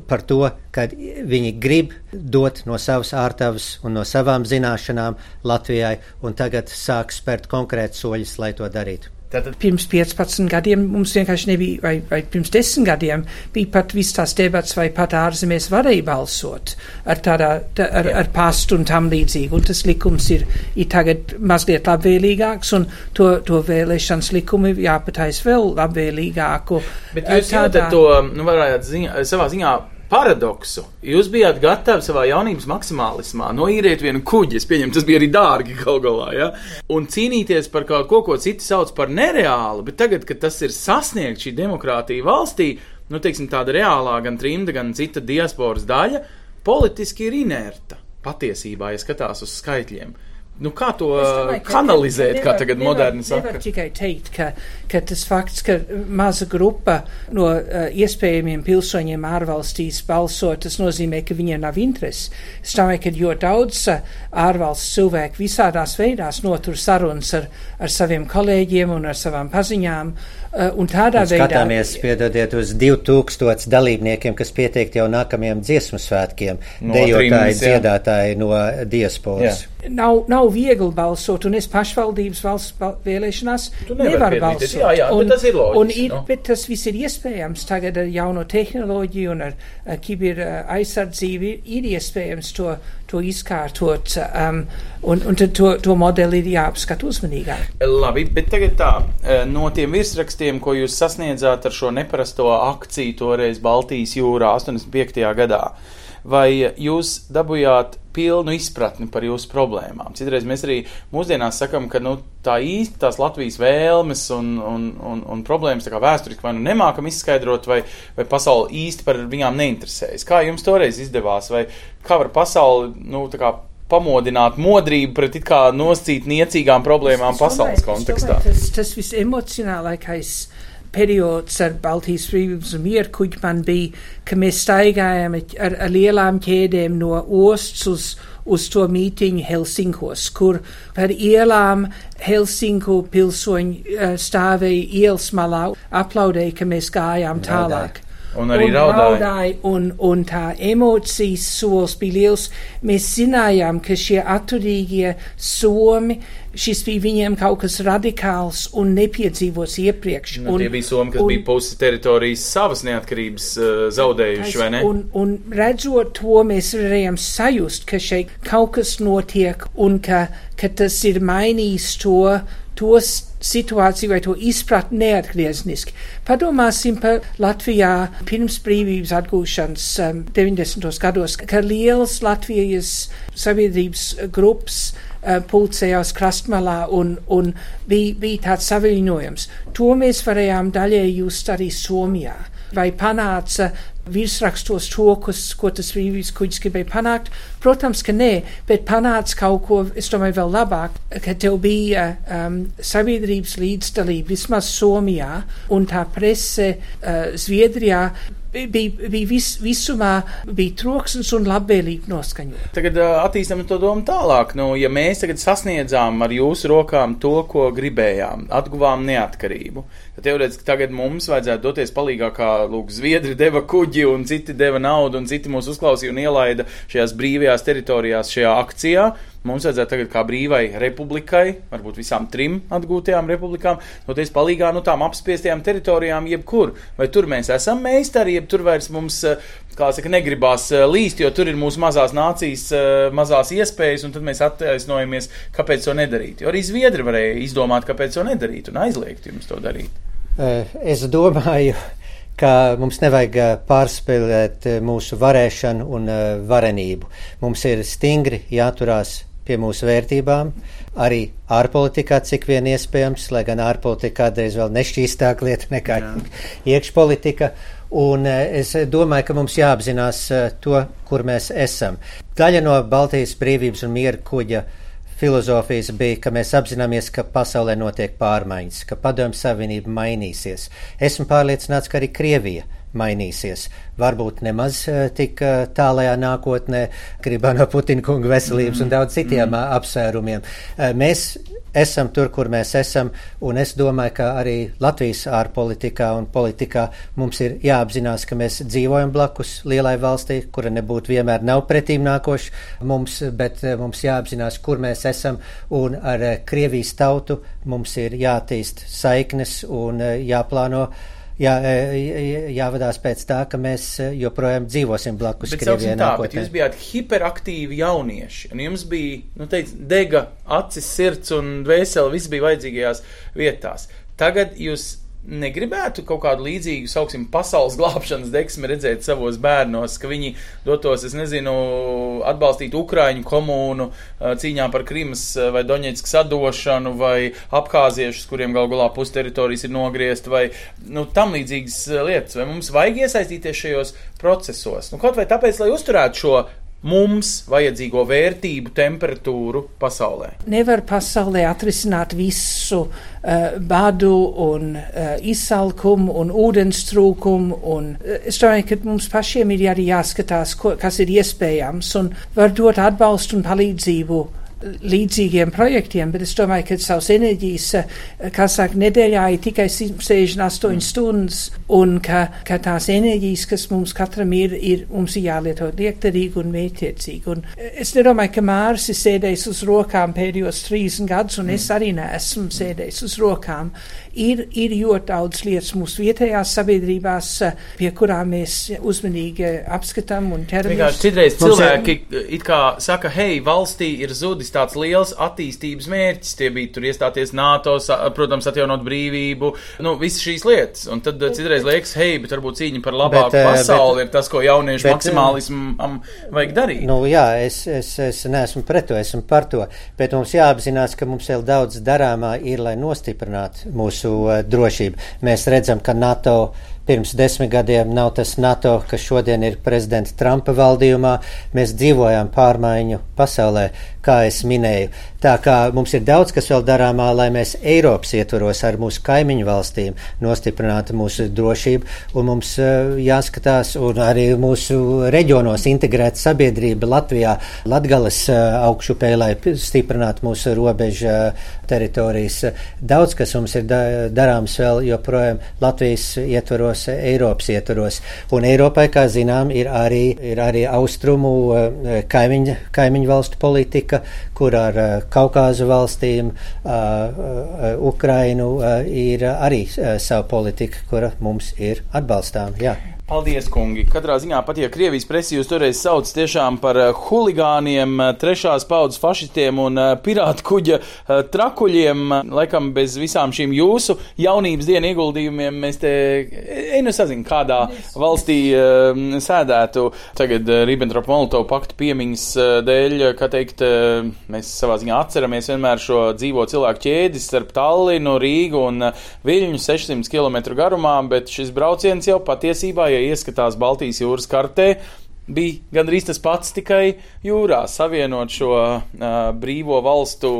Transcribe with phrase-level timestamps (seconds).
[0.10, 6.38] par to, ka viņi grib dot no savas ārtavas un no savām zināšanām Latvijai, un
[6.38, 9.14] tagad sāk spērt konkrētus soļus, lai to darītu.
[9.34, 14.14] Tātad pirms 15 gadiem mums vienkārši nebija, vai, vai pirms 10 gadiem bija pat viss
[14.14, 16.76] tās debats, vai pat ārzemēs varēja balsot
[17.10, 19.50] ar, tādā, tā, ar, ar pastu un tam līdzīgi.
[19.58, 20.46] Un tas likums ir,
[20.78, 22.86] ir tagad mazliet labvēlīgāks, un
[23.18, 26.84] to, to vēlēšanas likumi jāpatais vēl labvēlīgāku.
[27.18, 27.88] Bet jūs tādā...
[27.90, 29.74] to, nu, varētu ziņā, savā ziņā
[30.12, 30.84] paradoksu.
[31.06, 35.78] Jūs bijāt gatavi savā jaunības maksimālismā noīrēt vienu kuģi, es pieņemu, tas bija arī dārgi
[35.80, 36.50] gal galā, ja?
[36.94, 40.76] un cīnīties par kaut ko, ko citi sauc par nereālu, bet tagad, kad tas ir
[40.76, 42.74] sasniegts šī demokrātija valstī,
[43.10, 46.24] nu, teiksim, tāda reālā gan trimda, gan cita diasporas daļa,
[46.64, 50.14] politiski ir inerta patiesībā, ja skatās uz skaitļiem.
[50.62, 53.48] Nu, kā to domāju, kanalizēt, nevar, kā tagad nevar, moderni saka?
[53.50, 54.52] Nevar tikai teikt, ka,
[54.92, 55.80] ka tas fakts, ka
[56.14, 57.00] maza grupa
[57.34, 62.30] no uh, iespējamiem pilsoņiem ārvalstīs balso, tas nozīmē, ka viņiem nav interesi.
[62.62, 64.14] Es domāju, ka jo daudz uh,
[64.46, 67.50] ārvalsts cilvēku visādās veidās notur sarunas ar,
[67.82, 71.50] ar saviem kolēģiem un ar savām paziņām, uh, un tādā un veidā.
[71.50, 78.54] Skatāmies, piedodiet, uz 2000 dalībniekiem, kas pieteikt jau nākamajiem dziesmu svētkiem, no dejotāji, dziedātāji no
[78.86, 79.66] diasporas.
[79.66, 84.78] Jā nav, nav viegli balsot, un es pašvaldības valsts vēlēšanās nevaru balsot.
[84.80, 85.82] Jā, jā, un, tas ir loģiski.
[85.82, 86.22] Un ir, no?
[86.28, 89.56] Bet tas viss ir iespējams tagad ar jauno tehnoloģiju un ar,
[89.88, 90.42] ar kiber
[90.78, 92.76] aizsardzību ir, ir iespējams to,
[93.10, 94.64] to izkārtot, um,
[95.04, 97.76] un, un to, to modeli ir jāapskata uzmanīgāk.
[97.86, 98.92] Labi, bet tagad tā,
[99.24, 105.22] eh, no tiem virsrakstiem, ko jūs sasniedzāt ar šo neparasto akciju toreiz Baltijas jūrā 85.
[105.38, 105.62] gadā,
[106.24, 106.48] vai
[106.80, 110.14] jūs dabujāt pilnu izpratni par jūsu problēmām.
[110.18, 110.80] Citreiz mēs arī
[111.14, 116.46] mūsdienās sakam, ka nu, tā īsti tās Latvijas vēlmes un, un, un, un problēmas vēsturiski
[116.46, 117.82] vai nu nemākam izskaidrot, vai,
[118.18, 120.28] vai pasauli īsti par viņām neinteresējas.
[120.30, 121.66] Kā jums toreiz izdevās, vai
[122.06, 123.56] kā var pasauli, nu, kā
[123.94, 128.40] pamodināt modrību pret it kā noscīt niecīgām problēmām pasaules kontekstā?
[128.46, 130.36] Tas, tas viss emocionālākais
[130.94, 136.40] periods ar Baltijas brīvības un mieru kuģi man bija, ka mēs staigājām ar, ar lielām
[136.44, 138.08] ķēdēm no ostas uz,
[138.46, 140.62] uz to mītiņu Helsinkos, kur
[140.96, 141.88] par ielām
[142.24, 145.68] Helsinku pilsoņi uh, stāvēja ielas malā,
[146.04, 148.02] aplaudēja, ka mēs gājām tālāk.
[148.02, 148.10] Raudāja.
[148.34, 148.98] Un arī un raudāja.
[148.98, 152.48] raudāja un, un tā emocijas solis bija liels.
[152.82, 156.18] Mēs zinājām, ka šie atturīgie somi,
[156.54, 160.38] šis bija viņiem kaut kas radikāls un nepiedzīvos iepriekš.
[160.44, 164.72] Nu, un, tie bija somi, kas un, bija pusi teritorijas savas neatkarības uh, zaudējuši, vai
[164.76, 164.82] ne?
[164.88, 170.28] Un, un redzot to, mēs varējām sajust, ka šeit kaut kas notiek un ka,
[170.60, 172.20] ka tas ir mainījis to,
[172.78, 173.10] tos
[173.44, 175.94] situāciju vai to izpratni neatgriezniski.
[176.26, 177.92] Padomāsim par Latvijā
[178.30, 180.88] pirms brīvības atgūšanas um, 90.
[181.02, 182.94] gados, ka liels Latvijas
[183.38, 185.13] sabiedrības grupas uh,
[185.50, 187.54] pulcējās krastmalā un, un
[187.88, 189.48] bija, bija tāds saviņojums.
[189.78, 192.36] To mēs varējām daļēji just arī Somijā.
[192.74, 193.68] Vai panāca
[194.10, 197.30] virsrakstos to, kas, ko tas brīvības kuģis gribēja panākt?
[197.64, 198.32] Protams, ka nē,
[198.68, 204.72] bet panāca kaut ko, es domāju, vēl labāk, ka tev bija um, sabiedrības līdzdalība vismaz
[204.74, 205.44] Somijā
[205.76, 208.08] un tā prese uh, Zviedrijā
[208.54, 210.14] bija, bija vis, visumā
[210.46, 212.70] bija troksnis un labvēlīgi noskaņot.
[212.76, 214.54] Tagad attīstam to domu tālāk.
[214.60, 219.86] Nu, ja mēs tagad sasniedzām ar jūsu rokām to, ko gribējām, atguvām neatkarību,
[220.18, 224.82] tad teorētiski tagad mums vajadzētu doties palīgā, kā lūk, Zviedri deva kuģi un citi deva
[224.82, 229.08] naudu un citi mūs uzklausīja un ielaida šajās brīvajās teritorijās šajā akcijā.
[229.48, 235.04] Mums vajadzētu tagad kā brīvai republikai, varbūt visām trim atgūtajām republikām, doties palīgā no tām
[235.06, 236.74] apspiestajām teritorijām, jebkur.
[237.00, 239.20] Vai tur mēs esam meistari, jeb tur vairs mums,
[239.76, 242.70] kā saka, negribās līst, jo tur ir mūsu mazās nācijas,
[243.16, 246.46] mazās iespējas, un tad mēs attaisnojamies, kāpēc to nedarīt.
[246.46, 249.92] Jo arī Zviedri varēja izdomāt, kāpēc to nedarīt un aizliegt jums to darīt.
[250.82, 251.76] Es domāju,
[252.40, 256.10] ka mums nevajag pārspēlēt mūsu varēšanu un
[256.50, 257.12] varenību.
[257.44, 260.52] Mums ir stingri jāturās pie mūsu vērtībām,
[261.04, 266.12] arī ārpolitikā, cik vien iespējams, lai gan ārpolitika kādreiz vēl nešķīstāk lieta nekā Jā.
[266.76, 267.54] iekšpolitika.
[268.04, 270.22] Un es domāju, ka mums jāapzinās
[270.64, 272.00] to, kur mēs esam.
[272.38, 274.64] Daļa no Baltijas brīvības un miera kuģa
[275.20, 280.70] filozofijas bija, ka mēs apzināmies, ka pasaulē notiek pārmaiņas, ka padomju savienība mainīsies.
[281.00, 282.66] Esmu pārliecināts, ka arī Krievija
[282.98, 283.68] mainīsies.
[284.00, 286.86] Varbūt nemaz eh, tik eh, tālajā nākotnē,
[287.24, 289.76] gribā no Putina kunga veselības mm, un daudz citiem mm.
[289.80, 290.48] apsvērumiem.
[290.98, 291.28] Mēs
[291.74, 293.10] esam tur, kur mēs esam,
[293.42, 296.86] un es domāju, ka arī Latvijas ārpolitikā un politikā
[297.18, 302.86] mums ir jāapzinās, ka mēs dzīvojam blakus lielai valstī, kura nebūtu vienmēr nav pretīm nākoša
[302.90, 305.42] mums, bet mums jāapzinās, kur mēs esam,
[305.74, 310.88] un ar Krievijas tautu mums ir jātīst saiknes un jāplāno
[311.42, 311.54] jā,
[312.54, 313.88] jāvadās pēc tā, ka mēs
[314.20, 316.44] joprojām dzīvosim blakus Krievijai nākotnē.
[316.44, 320.28] Jūs bijāt hiperaktīvi jaunieši, un jums bija, nu teic, dega
[320.60, 323.04] acis, sirds un dvēseli, viss bija vajadzīgajās
[323.38, 323.88] vietās.
[324.20, 330.34] Tagad jūs negribētu kaut kādu līdzīgu, sauksim, pasaules glābšanas deksmi redzēt savos bērnos, ka viņi
[330.66, 331.54] dotos, es nezinu,
[332.28, 337.18] atbalstīt Ukraiņu komūnu cīņā par Krimas vai Doņetskas atdošanu vai
[337.56, 340.50] apkāziešus, kuriem gal galā pus teritorijas ir nogriezt vai,
[340.88, 342.40] nu, tam līdzīgas lietas.
[342.40, 344.92] Vai mums vajag iesaistīties šajos procesos?
[344.92, 346.36] Nu, kaut vai tāpēc, lai uzturētu šo
[346.88, 350.34] mums vajadzīgo vērtību, temperatūru pasaulē.
[350.52, 354.14] Nevar pasaulē atrisināt visu uh, badu
[354.48, 357.60] un uh, izsalkumu un ūdens trūkumu.
[357.76, 362.14] Un, uh, es domāju, ka mums pašiem ir arī jāskatās, ko, kas ir iespējams un
[362.36, 364.24] var dot atbalstu un palīdzību
[364.64, 370.74] līdzīgiem projektiem, bet es domāju, ka savas enerģijas, eh, kā saka, nedēļā ir tikai 68
[370.76, 370.84] mm.
[370.84, 371.42] stundas,
[371.74, 376.54] un ka, ka tās enerģijas, kas mums katram ir, ir mums ir jālieto liekterīgi un
[376.54, 377.24] mētiecīgi.
[377.34, 381.58] Un eh, es nedomāju, ka Mārs ir sēdējis uz rokām pēdējos 30 gadus, un mm.
[381.60, 383.74] es arī neesmu sēdējis uz rokām.
[384.14, 390.48] Ir, ir ļoti daudz lietas mūsu vietējās sabiedrībās, eh, pie kurām mēs uzmanīgi apskatām un
[390.50, 391.02] ķeramies.
[391.04, 392.00] Citreiz cilvēki
[392.30, 396.36] it kā saka, hei, valstī ir zudis tāds liels attīstības mērķis.
[396.40, 397.78] Tie bija tur iestāties NATO,
[398.16, 399.54] protams, atjaunot brīvību,
[399.86, 400.86] nu, visas šīs lietas.
[400.94, 404.12] Un tad eh, citreiz liekas, hei, bet varbūt cīņa par labāku bet, eh, pasauli bet,
[404.12, 406.00] ir tas, ko jauniešu bet, maksimālismam
[406.34, 406.86] vajag darīt.
[406.90, 409.66] Nu, jā, es, es, es neesmu pret to, esmu par to,
[410.00, 414.98] bet mums jāapzinās, ka mums vēl daudz darāmā ir, lai nostiprinātu mūsu mūsu uh, drošību.
[415.24, 416.54] Mēs redzam, ka NATO
[416.88, 421.14] pirms desmit gadiem nav tas NATO, kas šodien ir prezidenta Trumpa valdījumā.
[421.56, 423.70] Mēs dzīvojam pārmaiņu pasaulē,
[424.04, 424.92] kā es minēju.
[425.24, 429.46] Tā kā mums ir daudz, kas vēl darāmā, lai mēs Eiropas ietvaros ar mūsu kaimiņu
[429.48, 431.88] valstīm nostiprinātu mūsu drošību,
[432.20, 437.38] un mums uh, jāskatās, un arī mūsu reģionos integrēt sabiedrība Latvijā,
[437.72, 442.42] Latgales uh, augšupē, lai stiprinātu mūsu robežu uh, teritorijas.
[442.84, 443.80] Daudz, kas mums ir da
[444.12, 448.02] darāms vēl joprojām Latvijas ietvaros, Eiropas ietvaros,
[448.36, 451.34] un Eiropai, kā zinām, ir arī, ir arī austrumu
[452.12, 453.93] kaimiņu, kaimiņu valstu politika,
[454.34, 454.80] kur ar
[455.14, 456.32] Kaukāzu valstīm,
[457.94, 458.50] Ukrainu
[458.88, 462.58] ir arī sava politika, kura mums ir atbalstām.
[462.62, 462.78] Jā.
[463.04, 463.82] Paldies, kungi!
[463.92, 468.64] Katrā ziņā pat, ja Krievijas presi jūs toreiz sauc tiešām par uh, huligāniem, uh, trešās
[468.70, 470.78] paudzes fašistiem un uh, pirātu kuģa
[471.34, 475.92] trakuļiem, laikam bez visām šīm jūsu jaunības dienu ieguldījumiem, mēs te,
[476.80, 477.58] nu sazinu, kādā
[478.00, 478.38] valstī
[479.26, 479.84] sēdētu
[480.16, 482.26] tagad uh, Ribbentrop-Molotov paktu piemiņas
[482.64, 483.66] dēļ, kā teikt,
[484.32, 488.88] mēs savā ziņā atceramies vienmēr šo dzīvo cilvēku ķēdi starp Tallinu, Rīgu un
[489.28, 494.68] Viļņu 600 km garumā, bet šis brauciens jau patiesībā ja ieskatās Baltijas jūras kartē,
[495.28, 498.84] bija gandrīz tas pats, tikai jūrā savienot šo uh,
[499.40, 500.34] brīvo valstu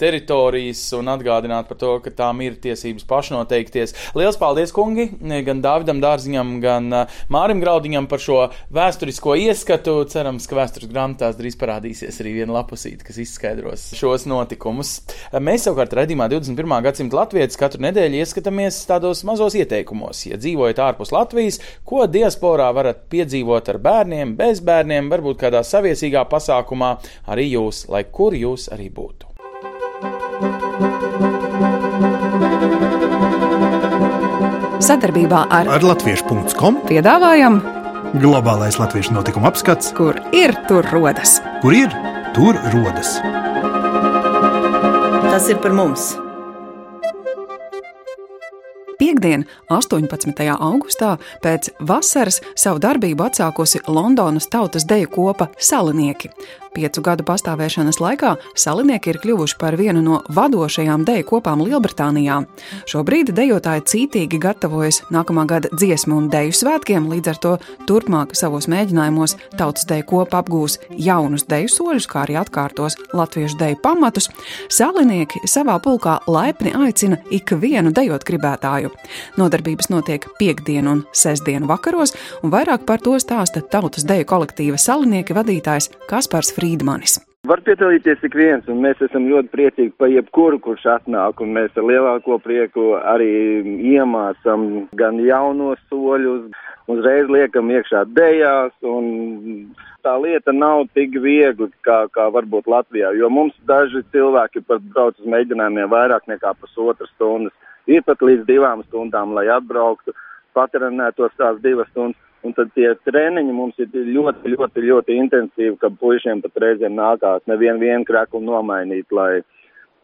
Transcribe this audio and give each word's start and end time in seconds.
teritorijas 0.00 0.82
un 0.96 1.12
atgādināt 1.12 1.68
par 1.68 1.78
to, 1.80 1.92
ka 2.04 2.12
tām 2.22 2.40
ir 2.44 2.56
tiesības 2.62 3.06
pašnoteikties. 3.10 3.94
Lielas 4.18 4.38
paldies, 4.40 4.72
kungi, 4.74 5.10
gan 5.46 5.62
Dāvidam 5.64 6.00
Dārziņam, 6.02 6.56
gan 6.62 6.88
Mārim 7.32 7.60
Graudiņam 7.62 8.08
par 8.10 8.22
šo 8.22 8.40
vēsturisko 8.74 9.36
ieskatu. 9.44 9.98
Cerams, 10.10 10.48
ka 10.50 10.58
vēstures 10.58 10.90
grāmatās 10.90 11.38
drīz 11.38 11.58
parādīsies 11.60 12.20
arī 12.22 12.34
viena 12.40 12.56
lapusīte, 12.58 13.04
kas 13.06 13.20
izskaidros 13.22 13.90
šos 13.98 14.26
notikumus. 14.30 14.96
Mēs 15.36 15.66
savukārt 15.68 15.94
redzījumā 16.00 16.30
21. 16.32 16.76
gadsimta 16.86 17.20
latviešu 17.20 17.60
katru 17.60 17.84
nedēļu 17.86 18.20
ieskatāmies 18.22 18.82
tādos 18.88 19.24
mazos 19.28 19.56
ieteikumos. 19.58 20.24
Ja 20.30 20.40
dzīvojat 20.40 20.82
ārpus 20.90 21.14
Latvijas, 21.14 21.60
ko 21.84 22.06
diasporā 22.10 22.70
varat 22.76 23.06
piedzīvot 23.12 23.72
ar 23.72 23.80
bērniem, 23.82 24.36
bez 24.38 24.62
bērniem, 24.64 25.10
varbūt 25.12 25.42
kādā 25.44 25.64
saviesīgā 25.66 26.26
pasākumā, 26.30 26.94
arī 27.30 27.50
jūs, 27.54 27.86
lai 27.92 28.06
kur 28.10 28.36
jūs 28.36 28.70
arī 28.74 28.90
būtu. 28.94 29.29
Sadarbībā 34.80 35.44
ar, 35.52 35.68
ar 35.68 35.84
Latviešu.com 35.84 36.80
piedāvājam 36.88 37.60
globālais 38.18 38.78
latviešu 38.80 39.14
notikuma 39.14 39.50
apskats, 39.50 39.92
kur 39.94 40.18
ir 40.34 40.54
tur 40.68 40.86
rodas. 40.90 41.38
Kur 41.62 41.76
ir 41.76 41.92
tur 42.34 42.58
rodas? 42.74 43.18
Tas 45.30 45.46
ir 45.52 45.60
par 45.62 45.76
mums! 45.76 46.10
Piektdien, 49.00 49.46
18. 49.72 50.42
augustā, 50.60 51.14
pēc 51.40 51.70
vasaras 51.88 52.42
savu 52.52 52.82
darbību 52.84 53.24
atsākusi 53.30 53.80
Londonas 53.88 54.50
tautas 54.52 54.84
deju 54.84 55.08
kopa 55.14 55.48
Salinieki. 55.56 56.28
Piecu 56.70 57.02
gadu 57.02 57.24
pastāvēšanas 57.26 57.98
laikā 57.98 58.36
salinieki 58.54 59.10
ir 59.10 59.18
kļuvuši 59.22 59.56
par 59.58 59.74
vienu 59.74 60.02
no 60.04 60.20
vadošajām 60.30 61.02
deju 61.08 61.26
kopām 61.32 61.64
Lielbritānijā. 61.66 62.36
Šobrīd 62.90 63.32
dejotāji 63.34 63.82
cītīgi 63.90 64.38
gatavojas 64.38 65.00
nākamā 65.10 65.48
gada 65.50 65.70
dziesmu 65.74 66.14
un 66.20 66.28
deju 66.30 66.54
svētkiem, 66.54 67.08
līdz 67.10 67.32
ar 67.32 67.40
to 67.42 67.54
turpmāk 67.88 68.36
savos 68.38 68.68
mēģinājumos 68.70 69.34
tautas 69.58 69.88
deju 69.90 70.06
kopa 70.12 70.44
apgūs 70.44 70.78
jaunus 70.94 71.46
deju 71.50 71.72
soļus, 71.74 72.06
kā 72.06 72.22
arī 72.22 72.38
atkārtos 72.38 72.94
latviešu 73.18 73.58
deju 73.58 73.80
pamatus. 73.82 74.30
Salinieki 74.70 75.42
savā 75.50 75.74
pulkā 75.82 76.20
laipni 76.30 76.70
aicina 76.78 77.18
ikvienu 77.34 77.90
dejot 77.96 78.28
gribētāju. 78.30 78.92
Nodarbības 79.42 79.90
notiek 79.90 80.28
piekdienu 80.38 80.94
un 80.94 81.02
sestdienu 81.10 81.66
vakaros, 81.70 82.14
un 82.44 82.54
vairāk 82.54 82.86
par 82.86 83.02
to 83.02 83.18
stāsta 83.18 83.64
tautas 83.74 84.06
deju 84.06 84.30
kolektīva 84.30 84.78
salinieki 84.78 85.34
vadītājs 85.34 85.90
Kaspars 86.06 86.54
Frīdmanis. 86.60 87.18
Var 87.48 87.62
piedalīties 87.64 88.20
ik 88.26 88.34
viens, 88.36 88.66
un 88.68 88.82
mēs 88.84 88.98
esam 89.00 89.24
ļoti 89.30 89.48
priecīgi 89.48 89.94
par 89.98 90.10
jebkuru, 90.12 90.58
kurš 90.60 90.84
atnāk, 90.92 91.40
un 91.40 91.54
mēs 91.56 91.72
ar 91.80 91.86
lielāko 91.88 92.36
prieku 92.44 92.90
arī 93.00 93.30
iemācam 93.94 94.66
gan 95.00 95.22
jaunos 95.24 95.80
soļus, 95.88 96.50
uzreiz 96.92 97.32
liekam 97.32 97.72
iekšā 97.72 98.04
dejās, 98.12 98.74
un 98.84 99.72
tā 100.04 100.18
lieta 100.20 100.52
nav 100.52 100.84
tik 100.92 101.16
viegli, 101.24 101.70
kā, 101.86 102.02
kā 102.12 102.28
varbūt 102.34 102.68
Latvijā, 102.68 103.14
jo 103.16 103.32
mums 103.32 103.56
daži 103.70 104.04
cilvēki 104.12 104.66
pat 104.68 104.84
brauc 104.92 105.16
uz 105.16 105.32
mēģinājumiem 105.32 105.88
vairāk 105.96 106.28
nekā 106.28 106.52
pusotras 106.60 107.08
stundas. 107.14 107.56
Ir 107.88 108.04
pat 108.04 108.20
līdz 108.20 108.44
divām 108.46 108.84
stundām, 108.90 109.32
lai 109.32 109.48
atbrauktu, 109.48 110.12
patrenētos 110.54 111.32
tās 111.40 111.56
divas 111.64 111.88
stundas. 111.94 112.20
Un 112.46 112.54
tad 112.56 112.70
tie 112.72 112.88
treniņi 113.04 113.52
mums 113.52 113.80
ir 113.82 113.90
ļoti, 113.92 114.54
ļoti, 114.54 114.82
ļoti 114.88 115.16
intensīvi, 115.20 115.76
ka 115.80 115.90
puišiem 116.00 116.40
pat 116.44 116.60
reizēm 116.64 116.96
nākās 116.96 117.44
nevienu 117.50 117.82
vienu 117.82 118.06
kreklu 118.08 118.40
nomainīt, 118.40 119.12
lai, 119.12 119.42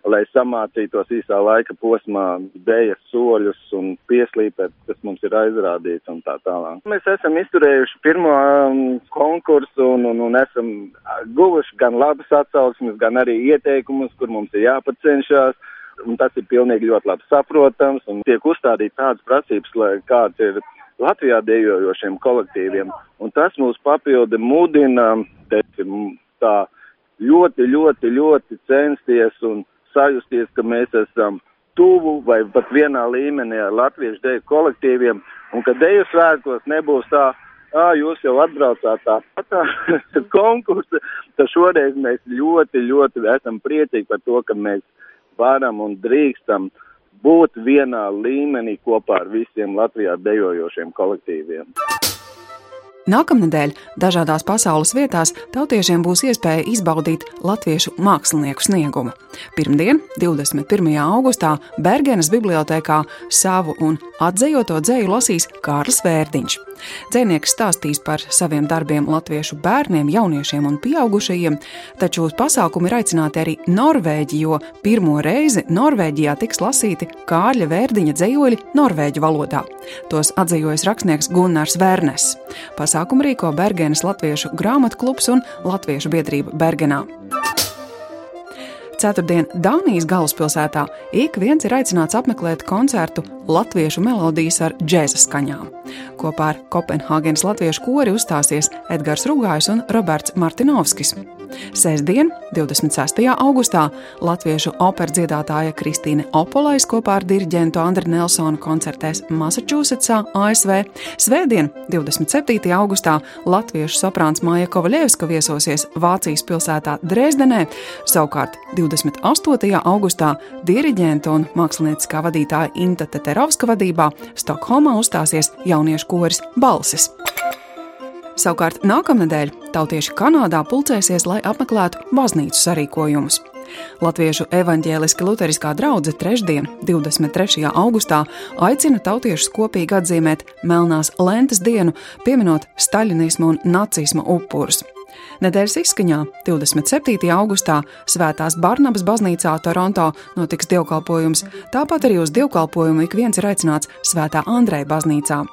lai 0.05 0.21
samācītos 0.35 1.09
īsā 1.17 1.39
laika 1.41 1.73
posmā 1.81 2.27
dējas 2.69 3.01
soļus 3.13 3.63
un 3.79 3.95
pieslīpēt, 4.11 4.75
kas 4.91 5.01
mums 5.07 5.25
ir 5.25 5.39
aizrādīts 5.41 6.13
un 6.13 6.21
tā 6.29 6.37
tālāk. 6.45 6.85
Mēs 6.85 7.09
esam 7.15 7.41
izturējuši 7.41 8.03
pirmo 8.05 8.35
um, 8.37 8.85
konkursu 9.17 9.95
un, 9.97 10.05
un, 10.13 10.21
un 10.29 10.37
esam 10.43 10.71
guvuši 11.41 11.81
gan 11.81 11.97
labas 11.97 12.29
atsauksmes, 12.43 13.01
gan 13.01 13.17
arī 13.23 13.39
ieteikumus, 13.49 14.13
kur 14.21 14.29
mums 14.29 14.53
ir 14.53 14.69
jāpacenšās. 14.69 15.57
Un 16.05 16.19
tas 16.21 16.35
ir 16.37 16.45
pilnīgi 16.45 16.91
ļoti 16.91 17.09
labi 17.09 17.25
saprotams 17.33 18.05
un 18.13 18.19
tiek 18.29 18.43
uzstādīt 18.45 18.93
tādas 19.01 19.25
prasības, 19.25 19.71
lai 19.81 19.95
kāds 20.05 20.43
ir 20.45 20.59
Latvijā 21.03 21.43
dejojošiem 21.45 22.17
kolektīviem. 22.25 22.93
Un 23.21 23.33
tas 23.37 23.57
mūs 23.61 23.77
papildi 23.85 24.39
mudina, 24.41 25.13
teiksim, 25.53 26.17
tā 26.41 26.67
ļoti, 27.21 27.67
ļoti, 27.73 28.13
ļoti 28.17 28.59
censties 28.69 29.43
un 29.45 29.65
sajusties, 29.93 30.49
ka 30.57 30.65
mēs 30.65 30.93
esam 30.97 31.41
tuvu 31.77 32.21
vai 32.25 32.43
pat 32.53 32.71
vienā 32.73 33.05
līmenī 33.13 33.59
ar 33.61 33.75
latviešu 33.77 34.23
deju 34.25 34.45
kolektīviem, 34.49 35.21
un 35.53 35.67
ka 35.67 35.77
deju 35.81 36.07
svētkos 36.13 36.65
nebūs 36.73 37.05
tā, 37.13 37.27
ā, 37.77 37.87
jūs 38.01 38.25
jau 38.25 38.39
atbraucāt 38.45 39.05
tā 39.05 39.19
patā 39.37 39.65
konkursa, 40.37 41.03
tad 41.37 41.53
šoreiz 41.53 41.97
mēs 42.01 42.23
ļoti, 42.25 42.85
ļoti 42.89 43.25
esam 43.37 43.61
priecīgi 43.61 44.09
par 44.09 44.25
to, 44.25 44.41
ka 44.49 44.57
mēs 44.57 44.85
varam 45.37 45.83
un 45.85 45.99
drīkstam 46.01 46.71
uh, 46.71 46.86
būt 47.23 47.57
vienā 47.67 48.09
līmenī 48.13 48.79
kopā 48.85 49.23
ar 49.23 49.31
visiem 49.33 49.77
Latvijā 49.79 50.17
dejojošiem 50.21 50.93
kolektīviem. 50.97 51.73
Nākamnedēļ 53.07 53.71
dažādās 54.03 54.43
pasaules 54.43 54.91
vietās 54.97 55.31
tautiešiem 55.55 56.03
būs 56.03 56.25
iespēja 56.27 56.65
izbaudīt 56.67 57.23
latviešu 57.47 57.93
mākslinieku 58.03 58.67
sniegumu. 58.67 59.13
Pirmdien, 59.55 60.01
21. 60.19 60.89
augustā, 61.05 61.53
Bergenas 61.79 62.33
bibliotekā 62.35 63.05
savu 63.31 63.77
un 63.79 64.01
atzējoto 64.23 64.79
dzēju 64.81 65.11
lasīs 65.11 65.49
Kārlis 65.65 66.03
Vērdiņš. 66.05 66.57
Dzēnieks 67.13 67.55
stāstīs 67.57 68.01
par 68.05 68.21
saviem 68.21 68.67
darbiem 68.69 69.09
latviešu 69.09 69.57
bērniem, 69.65 70.11
jauniešiem 70.13 70.67
un 70.69 70.77
pieaugušajiem, 70.83 71.57
taču 72.01 72.27
uz 72.27 72.35
pasākumu 72.37 72.91
ir 72.91 72.99
aicināti 72.99 73.43
arī 73.43 73.57
Norvēģi, 73.71 74.41
jo 74.45 74.61
pirmo 74.85 75.19
reizi 75.25 75.65
Norvēģijā 75.73 76.37
tiks 76.43 76.61
lasīti 76.63 77.09
Kārļa 77.29 77.71
Vērdiņa 77.73 78.17
dzējoļi 78.21 78.61
norvēģu 78.77 79.25
valodā. 79.25 79.65
Tos 80.13 80.33
atzējojas 80.37 80.87
rakstnieks 80.89 81.31
Gunnars 81.33 81.79
Vernes. 81.81 82.35
Pasākumu 82.79 83.27
rīko 83.31 83.53
Bergenas 83.57 84.05
Latviešu 84.07 84.53
grāmatu 84.57 85.01
klubs 85.01 85.31
un 85.33 85.45
Latviešu 85.65 86.13
biedrība 86.13 86.55
Bergenā. 86.57 87.05
Ceturtdien 88.97 89.45
Dānijas 89.61 90.07
galvaspilsētā 90.09 90.87
ik 91.13 91.37
viens 91.41 91.67
ir 91.69 91.75
aicināts 91.77 92.17
apmeklēt 92.17 92.65
koncertu 92.69 93.25
Latviešu 93.47 94.01
melodijas 94.07 94.63
ar 94.65 94.77
džēza 94.81 95.21
skaņām. 95.21 95.69
Kopā 96.21 96.53
ar 96.55 96.63
Kopenhāgenes 96.73 97.45
latviešu 97.45 97.85
kori 97.85 98.17
uzstāsies 98.17 98.73
Edgars 98.89 99.29
Rugājs 99.29 99.69
un 99.75 99.85
Roberts 99.93 100.33
Martinovskis. 100.41 101.13
Sēsdien, 101.77 102.31
26. 102.55 103.23
augustā, 103.33 103.87
latviešu 104.25 104.73
operas 104.83 105.17
dziedātāja 105.17 105.75
Kristīne 105.77 106.27
Opolais 106.37 106.87
kopā 106.89 107.19
ar 107.21 107.27
diriģentu 107.29 107.81
Andriu 107.83 108.13
Nelsonu 108.13 108.61
koncertēs 108.63 109.25
Massachusettsā, 109.31 110.23
ASV. 110.37 110.83
Svētdien, 111.23 111.71
27. 111.93 112.73
augustā, 112.77 113.19
latviešu 113.47 114.01
soprāns 114.01 114.43
Māja 114.47 114.71
Kovaļevska 114.73 115.29
viesosies 115.31 115.87
Vācijas 115.97 116.45
pilsētā 116.47 116.99
Dresdenē, 117.03 117.65
savukārt 118.09 118.59
28. 118.79 119.73
augustā 119.85 120.35
diriģenta 120.67 121.33
un 121.33 121.49
mākslinieckā 121.59 122.25
vadītāja 122.29 122.75
Inta 122.83 123.07
Teterovska 123.11 123.71
vadībā 123.73 124.11
Stokholmā 124.35 124.97
uzstāsies 125.01 125.53
jauniešu 125.69 126.11
koris 126.11 126.43
Balsis. 126.57 127.11
Savukārt 128.37 128.83
nākamnedēļ 128.85 129.51
tautieši 129.73 130.13
Kanādā 130.17 130.61
pulcēsies, 130.69 131.25
lai 131.25 131.39
apmeklētu 131.41 132.03
baznīcu 132.17 132.59
sarīkojumus. 132.61 133.39
Latviešu 134.05 134.45
evaņģēliska 134.55 135.25
luteriskā 135.25 135.73
draudzene 135.79 136.19
trešdien, 136.21 136.69
23. 136.87 137.65
augustā, 137.73 138.21
aicina 138.63 139.01
tautiešus 139.01 139.49
kopīgi 139.57 139.97
atzīmēt 139.97 140.45
Melnās 140.69 141.15
lentes 141.17 141.63
dienu, 141.65 141.97
pieminot 142.27 142.69
staļinismu 142.77 143.55
un 143.55 143.59
nacismu 143.65 144.27
upurus. 144.37 144.85
Nedēļas 145.41 145.79
izskaņā 145.81 146.21
27. 146.45 147.31
augustā 147.33 147.81
Svētās 148.05 148.59
Barnabas 148.61 149.05
baznīcā 149.07 149.57
Toronto 149.65 150.11
notiks 150.37 150.69
dievkalpojums, 150.69 151.47
tāpat 151.73 152.09
arī 152.09 152.21
uz 152.21 152.33
dievkalpojumu 152.37 153.09
ik 153.09 153.17
viens 153.17 153.41
ir 153.41 153.49
aicināts 153.49 153.89
Svētā 154.05 154.45
Andreja 154.45 154.89
baznīcā. 154.93 155.45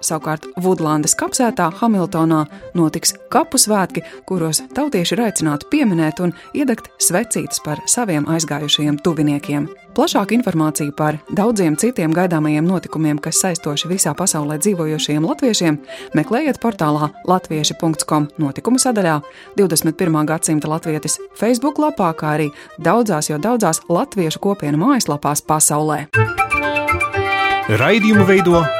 Savukārt 0.00 0.46
Vudlandes 0.60 1.12
kapsētā 1.18 1.66
Hamiltonā 1.80 2.44
notiks 2.74 3.12
kapu 3.32 3.60
svētki, 3.60 4.02
kuros 4.28 4.62
tautieši 4.74 5.16
ir 5.16 5.22
aicināti 5.26 5.68
pieminēt 5.72 6.22
un 6.24 6.32
iedegt 6.56 6.88
svecītes 7.02 7.60
par 7.64 7.82
saviem 7.90 8.24
aizgājušajiem 8.32 9.00
tuviniekiem. 9.04 9.68
Plašāku 9.94 10.36
informāciju 10.38 10.94
par 10.96 11.18
daudziem 11.36 11.76
citiem 11.76 12.14
gaidāmajiem 12.16 12.64
notikumiem, 12.64 13.18
kas 13.20 13.42
saistoši 13.42 13.90
visā 13.90 14.14
pasaulē 14.16 14.56
dzīvojošiem 14.62 15.26
latviešiem, 15.26 15.80
meklējiet 16.16 16.62
portālā 16.62 17.10
latvieši.com 17.28 18.30
notikumu 18.40 18.80
sadaļā, 18.80 19.18
21. 19.58 20.20
gadsimta 20.30 20.70
latvietis 20.70 21.18
Facebook 21.36 21.82
lapā, 21.82 22.14
kā 22.16 22.36
arī 22.38 22.50
daudzās 22.78 23.32
jau 23.32 23.40
daudzās 23.42 23.82
latviešu 23.90 24.40
kopienu 24.40 24.80
mājaslapās 24.80 25.44
pasaulē. 25.44 26.06
Raidījumu 27.70 28.24
veido 28.26 28.62